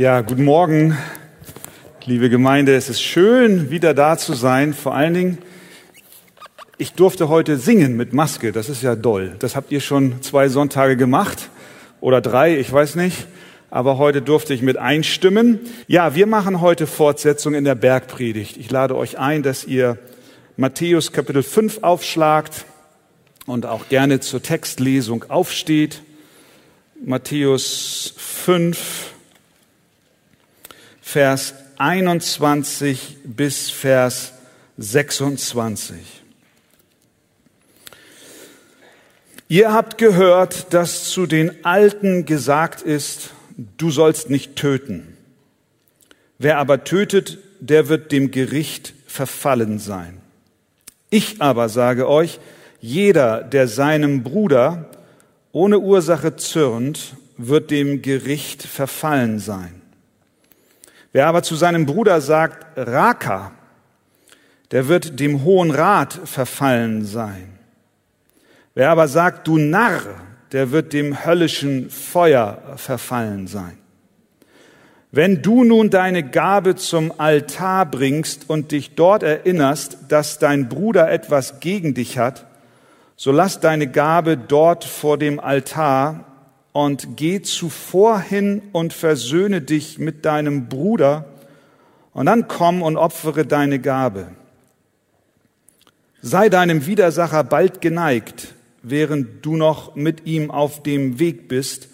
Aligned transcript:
Ja, 0.00 0.22
guten 0.22 0.44
Morgen, 0.44 0.96
liebe 2.06 2.30
Gemeinde. 2.30 2.74
Es 2.74 2.88
ist 2.88 3.02
schön, 3.02 3.68
wieder 3.68 3.92
da 3.92 4.16
zu 4.16 4.32
sein. 4.32 4.72
Vor 4.72 4.94
allen 4.94 5.12
Dingen, 5.12 5.38
ich 6.78 6.94
durfte 6.94 7.28
heute 7.28 7.58
singen 7.58 7.98
mit 7.98 8.14
Maske. 8.14 8.50
Das 8.50 8.70
ist 8.70 8.82
ja 8.82 8.96
doll. 8.96 9.36
Das 9.40 9.56
habt 9.56 9.70
ihr 9.70 9.82
schon 9.82 10.22
zwei 10.22 10.48
Sonntage 10.48 10.96
gemacht 10.96 11.50
oder 12.00 12.22
drei, 12.22 12.58
ich 12.58 12.72
weiß 12.72 12.94
nicht. 12.94 13.26
Aber 13.68 13.98
heute 13.98 14.22
durfte 14.22 14.54
ich 14.54 14.62
mit 14.62 14.78
einstimmen. 14.78 15.60
Ja, 15.86 16.14
wir 16.14 16.26
machen 16.26 16.62
heute 16.62 16.86
Fortsetzung 16.86 17.52
in 17.52 17.64
der 17.64 17.74
Bergpredigt. 17.74 18.56
Ich 18.56 18.70
lade 18.70 18.96
euch 18.96 19.18
ein, 19.18 19.42
dass 19.42 19.66
ihr 19.66 19.98
Matthäus 20.56 21.12
Kapitel 21.12 21.42
5 21.42 21.82
aufschlagt 21.82 22.64
und 23.44 23.66
auch 23.66 23.90
gerne 23.90 24.20
zur 24.20 24.40
Textlesung 24.40 25.26
aufsteht. 25.28 26.00
Matthäus 27.04 28.14
5, 28.16 29.10
Vers 31.10 31.54
21 31.76 33.16
bis 33.24 33.68
Vers 33.68 34.32
26. 34.78 35.96
Ihr 39.48 39.72
habt 39.72 39.98
gehört, 39.98 40.72
dass 40.72 41.10
zu 41.10 41.26
den 41.26 41.64
Alten 41.64 42.26
gesagt 42.26 42.82
ist, 42.82 43.30
du 43.76 43.90
sollst 43.90 44.30
nicht 44.30 44.54
töten. 44.54 45.16
Wer 46.38 46.58
aber 46.58 46.84
tötet, 46.84 47.38
der 47.58 47.88
wird 47.88 48.12
dem 48.12 48.30
Gericht 48.30 48.94
verfallen 49.08 49.80
sein. 49.80 50.18
Ich 51.10 51.42
aber 51.42 51.68
sage 51.68 52.08
euch, 52.08 52.38
jeder, 52.80 53.42
der 53.42 53.66
seinem 53.66 54.22
Bruder 54.22 54.88
ohne 55.50 55.80
Ursache 55.80 56.36
zürnt, 56.36 57.16
wird 57.36 57.72
dem 57.72 58.00
Gericht 58.00 58.62
verfallen 58.62 59.40
sein. 59.40 59.79
Wer 61.12 61.26
aber 61.26 61.42
zu 61.42 61.56
seinem 61.56 61.86
Bruder 61.86 62.20
sagt, 62.20 62.66
Raka, 62.76 63.52
der 64.70 64.88
wird 64.88 65.18
dem 65.18 65.44
Hohen 65.44 65.70
Rat 65.70 66.18
verfallen 66.24 67.04
sein. 67.04 67.58
Wer 68.74 68.90
aber 68.90 69.08
sagt, 69.08 69.48
du 69.48 69.58
Narr, 69.58 70.02
der 70.52 70.70
wird 70.70 70.92
dem 70.92 71.24
höllischen 71.24 71.90
Feuer 71.90 72.62
verfallen 72.76 73.46
sein. 73.46 73.78
Wenn 75.12 75.42
du 75.42 75.64
nun 75.64 75.90
deine 75.90 76.22
Gabe 76.22 76.76
zum 76.76 77.12
Altar 77.18 77.86
bringst 77.86 78.48
und 78.48 78.70
dich 78.70 78.94
dort 78.94 79.24
erinnerst, 79.24 79.98
dass 80.08 80.38
dein 80.38 80.68
Bruder 80.68 81.10
etwas 81.10 81.58
gegen 81.58 81.94
dich 81.94 82.16
hat, 82.16 82.46
so 83.16 83.32
lass 83.32 83.58
deine 83.58 83.88
Gabe 83.88 84.36
dort 84.36 84.84
vor 84.84 85.18
dem 85.18 85.40
Altar 85.40 86.24
und 86.72 87.16
geh 87.16 87.42
zuvor 87.42 88.20
hin 88.20 88.62
und 88.72 88.92
versöhne 88.92 89.60
dich 89.60 89.98
mit 89.98 90.24
deinem 90.24 90.68
Bruder 90.68 91.26
und 92.12 92.26
dann 92.26 92.48
komm 92.48 92.82
und 92.82 92.96
opfere 92.96 93.44
deine 93.44 93.80
Gabe. 93.80 94.28
Sei 96.22 96.48
deinem 96.48 96.86
Widersacher 96.86 97.44
bald 97.44 97.80
geneigt, 97.80 98.54
während 98.82 99.44
du 99.44 99.56
noch 99.56 99.94
mit 99.96 100.26
ihm 100.26 100.50
auf 100.50 100.82
dem 100.82 101.18
Weg 101.18 101.48
bist, 101.48 101.88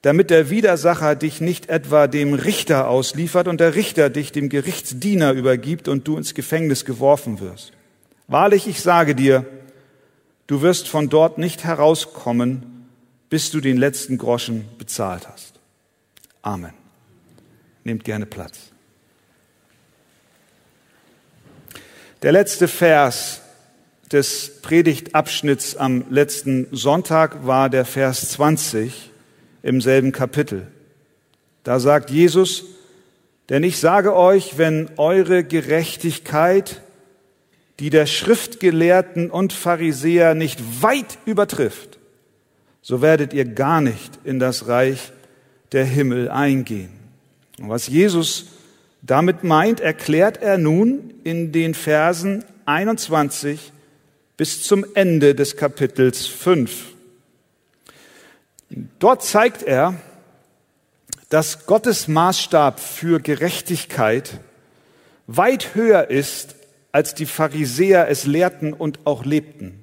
damit 0.00 0.30
der 0.30 0.50
Widersacher 0.50 1.14
dich 1.14 1.40
nicht 1.40 1.68
etwa 1.68 2.08
dem 2.08 2.34
Richter 2.34 2.88
ausliefert 2.88 3.46
und 3.46 3.60
der 3.60 3.76
Richter 3.76 4.10
dich 4.10 4.32
dem 4.32 4.48
Gerichtsdiener 4.48 5.32
übergibt 5.32 5.86
und 5.86 6.08
du 6.08 6.16
ins 6.16 6.34
Gefängnis 6.34 6.84
geworfen 6.84 7.40
wirst. 7.40 7.72
Wahrlich, 8.26 8.66
ich 8.66 8.80
sage 8.80 9.14
dir, 9.14 9.44
du 10.48 10.60
wirst 10.60 10.88
von 10.88 11.08
dort 11.08 11.38
nicht 11.38 11.64
herauskommen, 11.64 12.71
bis 13.32 13.50
du 13.50 13.62
den 13.62 13.78
letzten 13.78 14.18
Groschen 14.18 14.68
bezahlt 14.76 15.26
hast. 15.26 15.54
Amen. 16.42 16.74
Nehmt 17.82 18.04
gerne 18.04 18.26
Platz. 18.26 18.72
Der 22.20 22.32
letzte 22.32 22.68
Vers 22.68 23.40
des 24.12 24.60
Predigtabschnitts 24.60 25.76
am 25.78 26.04
letzten 26.10 26.66
Sonntag 26.72 27.46
war 27.46 27.70
der 27.70 27.86
Vers 27.86 28.28
20 28.32 29.10
im 29.62 29.80
selben 29.80 30.12
Kapitel. 30.12 30.66
Da 31.64 31.80
sagt 31.80 32.10
Jesus, 32.10 32.64
denn 33.48 33.64
ich 33.64 33.78
sage 33.78 34.14
euch, 34.14 34.58
wenn 34.58 34.90
eure 34.98 35.42
Gerechtigkeit 35.42 36.82
die 37.78 37.88
der 37.88 38.04
Schriftgelehrten 38.04 39.30
und 39.30 39.54
Pharisäer 39.54 40.34
nicht 40.34 40.82
weit 40.82 41.16
übertrifft, 41.24 41.98
so 42.82 43.00
werdet 43.00 43.32
ihr 43.32 43.44
gar 43.44 43.80
nicht 43.80 44.18
in 44.24 44.38
das 44.38 44.66
Reich 44.66 45.12
der 45.70 45.84
Himmel 45.84 46.28
eingehen. 46.28 46.90
Und 47.58 47.68
was 47.68 47.86
Jesus 47.86 48.46
damit 49.00 49.44
meint, 49.44 49.80
erklärt 49.80 50.42
er 50.42 50.58
nun 50.58 51.14
in 51.24 51.52
den 51.52 51.74
Versen 51.74 52.44
21 52.66 53.72
bis 54.36 54.64
zum 54.64 54.84
Ende 54.94 55.34
des 55.34 55.56
Kapitels 55.56 56.26
5. 56.26 56.86
Dort 58.98 59.22
zeigt 59.22 59.62
er, 59.62 59.94
dass 61.28 61.66
Gottes 61.66 62.08
Maßstab 62.08 62.80
für 62.80 63.20
Gerechtigkeit 63.20 64.40
weit 65.26 65.74
höher 65.74 66.10
ist, 66.10 66.56
als 66.90 67.14
die 67.14 67.26
Pharisäer 67.26 68.08
es 68.08 68.26
lehrten 68.26 68.72
und 68.72 69.06
auch 69.06 69.24
lebten. 69.24 69.81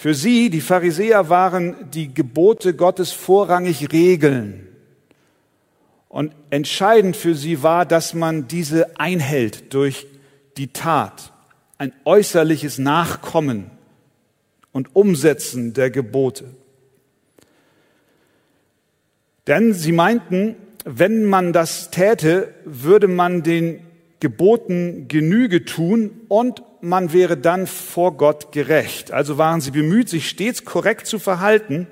Für 0.00 0.14
sie, 0.14 0.48
die 0.48 0.62
Pharisäer, 0.62 1.28
waren 1.28 1.90
die 1.90 2.14
Gebote 2.14 2.72
Gottes 2.72 3.12
vorrangig 3.12 3.92
Regeln. 3.92 4.66
Und 6.08 6.32
entscheidend 6.48 7.16
für 7.16 7.34
sie 7.34 7.62
war, 7.62 7.84
dass 7.84 8.14
man 8.14 8.48
diese 8.48 8.98
einhält 8.98 9.74
durch 9.74 10.06
die 10.56 10.68
Tat, 10.68 11.34
ein 11.76 11.92
äußerliches 12.06 12.78
Nachkommen 12.78 13.70
und 14.72 14.96
Umsetzen 14.96 15.74
der 15.74 15.90
Gebote. 15.90 16.46
Denn 19.46 19.74
sie 19.74 19.92
meinten, 19.92 20.56
wenn 20.86 21.26
man 21.26 21.52
das 21.52 21.90
täte, 21.90 22.54
würde 22.64 23.06
man 23.06 23.42
den 23.42 23.80
Geboten 24.18 25.08
Genüge 25.08 25.66
tun 25.66 26.22
und 26.28 26.62
man 26.82 27.12
wäre 27.12 27.36
dann 27.36 27.66
vor 27.66 28.16
Gott 28.16 28.52
gerecht. 28.52 29.12
Also 29.12 29.38
waren 29.38 29.60
sie 29.60 29.70
bemüht, 29.70 30.08
sich 30.08 30.28
stets 30.28 30.64
korrekt 30.64 31.06
zu 31.06 31.18
verhalten, 31.18 31.86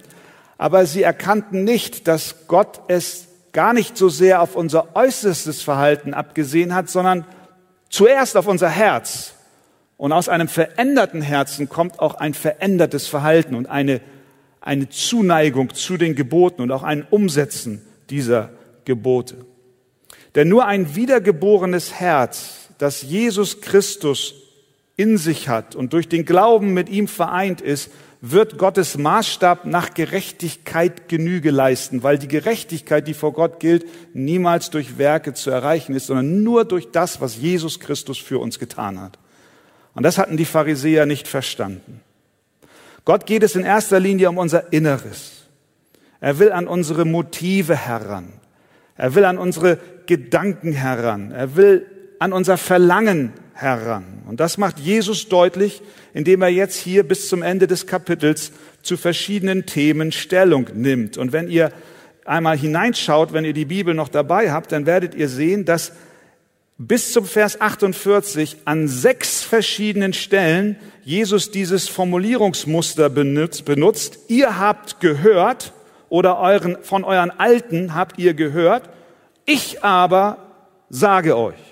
aber 0.56 0.87
sie 0.87 1.03
erkannten 1.03 1.65
nicht, 1.65 2.09
dass 2.09 2.47
Gott 2.49 2.81
es 2.88 3.28
gar 3.53 3.72
nicht 3.72 3.97
so 3.97 4.09
sehr 4.09 4.43
auf 4.43 4.56
unser 4.56 4.97
äußerstes 4.97 5.62
Verhalten 5.62 6.15
abgesehen 6.15 6.75
hat, 6.75 6.88
sondern 6.88 7.25
zuerst 7.88 8.37
auf 8.37 8.47
unser 8.47 8.69
Herz. 8.69 9.34
Und 9.97 10.12
aus 10.12 10.28
einem 10.28 10.48
veränderten 10.48 11.22
Herzen 11.22 11.69
kommt 11.69 11.98
auch 11.98 12.15
ein 12.15 12.34
verändertes 12.34 13.09
Verhalten 13.09 13.54
und 13.54 13.69
eine, 13.69 14.00
eine 14.60 14.88
Zuneigung 14.88 15.75
zu 15.75 15.97
den 15.97 16.15
Geboten 16.15 16.62
und 16.62 16.71
auch 16.71 16.84
ein 16.84 17.06
Umsetzen 17.10 17.82
dieser 18.10 18.50
Gebote. 18.84 19.44
Denn 20.34 20.48
nur 20.48 20.66
ein 20.66 20.94
wiedergeborenes 20.94 21.94
Herz, 21.94 22.69
das 22.78 23.03
Jesus 23.03 23.60
Christus 23.60 24.47
in 24.98 25.16
sich 25.16 25.48
hat 25.48 25.75
und 25.76 25.94
durch 25.94 26.09
den 26.09 26.26
Glauben 26.26 26.75
mit 26.75 26.91
ihm 26.91 27.09
vereint 27.09 27.60
ist, 27.62 27.91
wird 28.20 28.59
Gottes 28.59 28.98
Maßstab 28.98 29.64
nach 29.64 29.94
Gerechtigkeit 29.94 31.09
Genüge 31.09 31.53
leisten, 31.53 32.03
weil 32.03 32.19
die 32.19 32.26
Gerechtigkeit, 32.26 33.06
die 33.06 33.14
vor 33.14 33.32
Gott 33.32 33.60
gilt, 33.60 33.86
niemals 34.12 34.70
durch 34.70 34.98
Werke 34.98 35.34
zu 35.34 35.50
erreichen 35.50 35.94
ist, 35.94 36.09
sondern 36.09 36.42
nur 36.42 36.64
durch 36.64 36.91
das, 36.91 37.20
was 37.20 37.36
Jesus 37.36 37.78
Christus 37.78 38.19
für 38.19 38.41
uns 38.41 38.59
getan 38.59 39.00
hat. 39.00 39.20
Und 39.94 40.03
das 40.03 40.19
hatten 40.19 40.36
die 40.36 40.44
Pharisäer 40.44 41.06
nicht 41.06 41.28
verstanden. 41.28 42.00
Gott 43.04 43.25
geht 43.25 43.44
es 43.44 43.54
in 43.54 43.65
erster 43.65 44.00
Linie 44.00 44.28
um 44.28 44.38
unser 44.38 44.72
Inneres. 44.72 45.44
Er 46.20 46.41
will 46.41 46.50
an 46.50 46.66
unsere 46.66 47.04
Motive 47.04 47.76
heran. 47.76 48.32
Er 48.97 49.15
will 49.15 49.25
an 49.25 49.38
unsere 49.38 49.78
Gedanken 50.06 50.72
heran. 50.72 51.30
Er 51.30 51.54
will 51.54 51.86
an 52.18 52.32
unser 52.32 52.56
Verlangen 52.56 53.32
heran. 53.54 54.22
Und 54.28 54.41
das 54.41 54.59
macht 54.59 54.78
Jesus 54.78 55.28
deutlich, 55.28 55.82
indem 56.15 56.42
er 56.42 56.48
jetzt 56.48 56.76
hier 56.76 57.03
bis 57.03 57.28
zum 57.28 57.42
Ende 57.42 57.66
des 57.66 57.86
Kapitels 57.86 58.53
zu 58.82 58.97
verschiedenen 58.97 59.66
Themen 59.66 60.12
Stellung 60.12 60.68
nimmt. 60.74 61.18
Und 61.18 61.32
wenn 61.32 61.48
ihr 61.48 61.72
einmal 62.24 62.56
hineinschaut, 62.56 63.32
wenn 63.32 63.44
ihr 63.44 63.53
die 63.53 63.65
Bibel 63.65 63.94
noch 63.94 64.09
dabei 64.09 64.53
habt, 64.53 64.72
dann 64.72 64.86
werdet 64.86 65.15
ihr 65.15 65.28
sehen, 65.28 65.65
dass 65.65 65.92
bis 66.76 67.12
zum 67.12 67.24
Vers 67.24 67.60
48 67.60 68.59
an 68.64 68.86
sechs 68.86 69.42
verschiedenen 69.42 70.12
Stellen 70.12 70.76
Jesus 71.03 71.50
dieses 71.50 71.88
Formulierungsmuster 71.88 73.10
benutzt. 73.10 73.64
benutzt. 73.64 74.18
Ihr 74.28 74.59
habt 74.59 75.00
gehört 75.00 75.72
oder 76.09 76.38
euren, 76.38 76.78
von 76.82 77.03
euren 77.03 77.30
Alten 77.30 77.94
habt 77.94 78.18
ihr 78.18 78.34
gehört. 78.34 78.88
Ich 79.44 79.82
aber 79.82 80.38
sage 80.88 81.36
euch. 81.36 81.67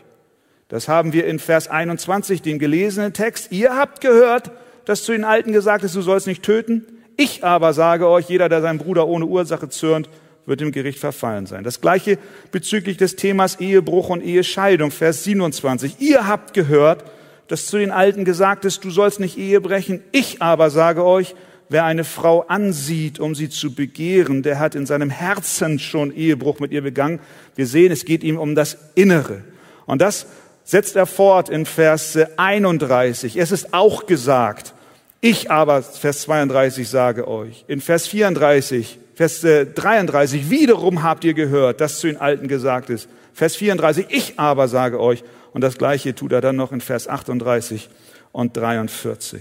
Das 0.68 0.88
haben 0.88 1.12
wir 1.12 1.26
in 1.26 1.38
Vers 1.38 1.68
21, 1.68 2.42
den 2.42 2.58
gelesenen 2.58 3.12
Text. 3.12 3.52
Ihr 3.52 3.76
habt 3.76 4.00
gehört, 4.00 4.50
dass 4.84 5.04
zu 5.04 5.12
den 5.12 5.24
Alten 5.24 5.52
gesagt 5.52 5.84
ist, 5.84 5.94
du 5.94 6.02
sollst 6.02 6.26
nicht 6.26 6.42
töten. 6.42 6.84
Ich 7.16 7.44
aber 7.44 7.72
sage 7.72 8.08
euch, 8.08 8.28
jeder, 8.28 8.48
der 8.48 8.62
seinen 8.62 8.78
Bruder 8.78 9.06
ohne 9.06 9.26
Ursache 9.26 9.68
zürnt, 9.68 10.08
wird 10.44 10.60
dem 10.60 10.72
Gericht 10.72 10.98
verfallen 10.98 11.46
sein. 11.46 11.64
Das 11.64 11.80
gleiche 11.80 12.18
bezüglich 12.50 12.96
des 12.96 13.16
Themas 13.16 13.60
Ehebruch 13.60 14.08
und 14.08 14.22
Ehescheidung, 14.22 14.90
Vers 14.90 15.24
27. 15.24 15.96
Ihr 16.00 16.26
habt 16.26 16.54
gehört, 16.54 17.04
dass 17.48 17.66
zu 17.66 17.78
den 17.78 17.90
Alten 17.90 18.24
gesagt 18.24 18.64
ist, 18.64 18.84
du 18.84 18.90
sollst 18.90 19.20
nicht 19.20 19.38
Ehe 19.38 19.60
brechen. 19.60 20.02
Ich 20.12 20.42
aber 20.42 20.70
sage 20.70 21.04
euch, 21.04 21.34
wer 21.68 21.84
eine 21.84 22.04
Frau 22.04 22.42
ansieht, 22.42 23.18
um 23.18 23.34
sie 23.34 23.48
zu 23.48 23.74
begehren, 23.74 24.42
der 24.42 24.58
hat 24.58 24.74
in 24.74 24.86
seinem 24.86 25.10
Herzen 25.10 25.78
schon 25.78 26.12
Ehebruch 26.12 26.60
mit 26.60 26.72
ihr 26.72 26.82
begangen. 26.82 27.20
Wir 27.54 27.66
sehen, 27.66 27.92
es 27.92 28.04
geht 28.04 28.22
ihm 28.24 28.38
um 28.38 28.54
das 28.54 28.78
Innere. 28.94 29.42
Und 29.86 30.02
das 30.02 30.26
setzt 30.66 30.96
er 30.96 31.06
fort 31.06 31.48
in 31.48 31.64
Vers 31.64 32.18
31. 32.36 33.36
Es 33.36 33.52
ist 33.52 33.72
auch 33.72 34.04
gesagt, 34.04 34.74
ich 35.22 35.50
aber, 35.50 35.82
Vers 35.82 36.22
32 36.22 36.88
sage 36.88 37.26
euch. 37.26 37.64
In 37.68 37.80
Vers 37.80 38.06
34, 38.08 38.98
Vers 39.14 39.40
33, 39.40 40.50
wiederum 40.50 41.02
habt 41.02 41.24
ihr 41.24 41.32
gehört, 41.32 41.80
dass 41.80 42.00
zu 42.00 42.08
den 42.08 42.18
Alten 42.18 42.48
gesagt 42.48 42.90
ist. 42.90 43.08
Vers 43.32 43.56
34, 43.56 44.06
ich 44.10 44.38
aber 44.38 44.68
sage 44.68 45.00
euch. 45.00 45.24
Und 45.54 45.62
das 45.62 45.78
Gleiche 45.78 46.14
tut 46.14 46.32
er 46.32 46.42
dann 46.42 46.56
noch 46.56 46.72
in 46.72 46.82
Vers 46.82 47.08
38 47.08 47.88
und 48.32 48.54
43. 48.56 49.40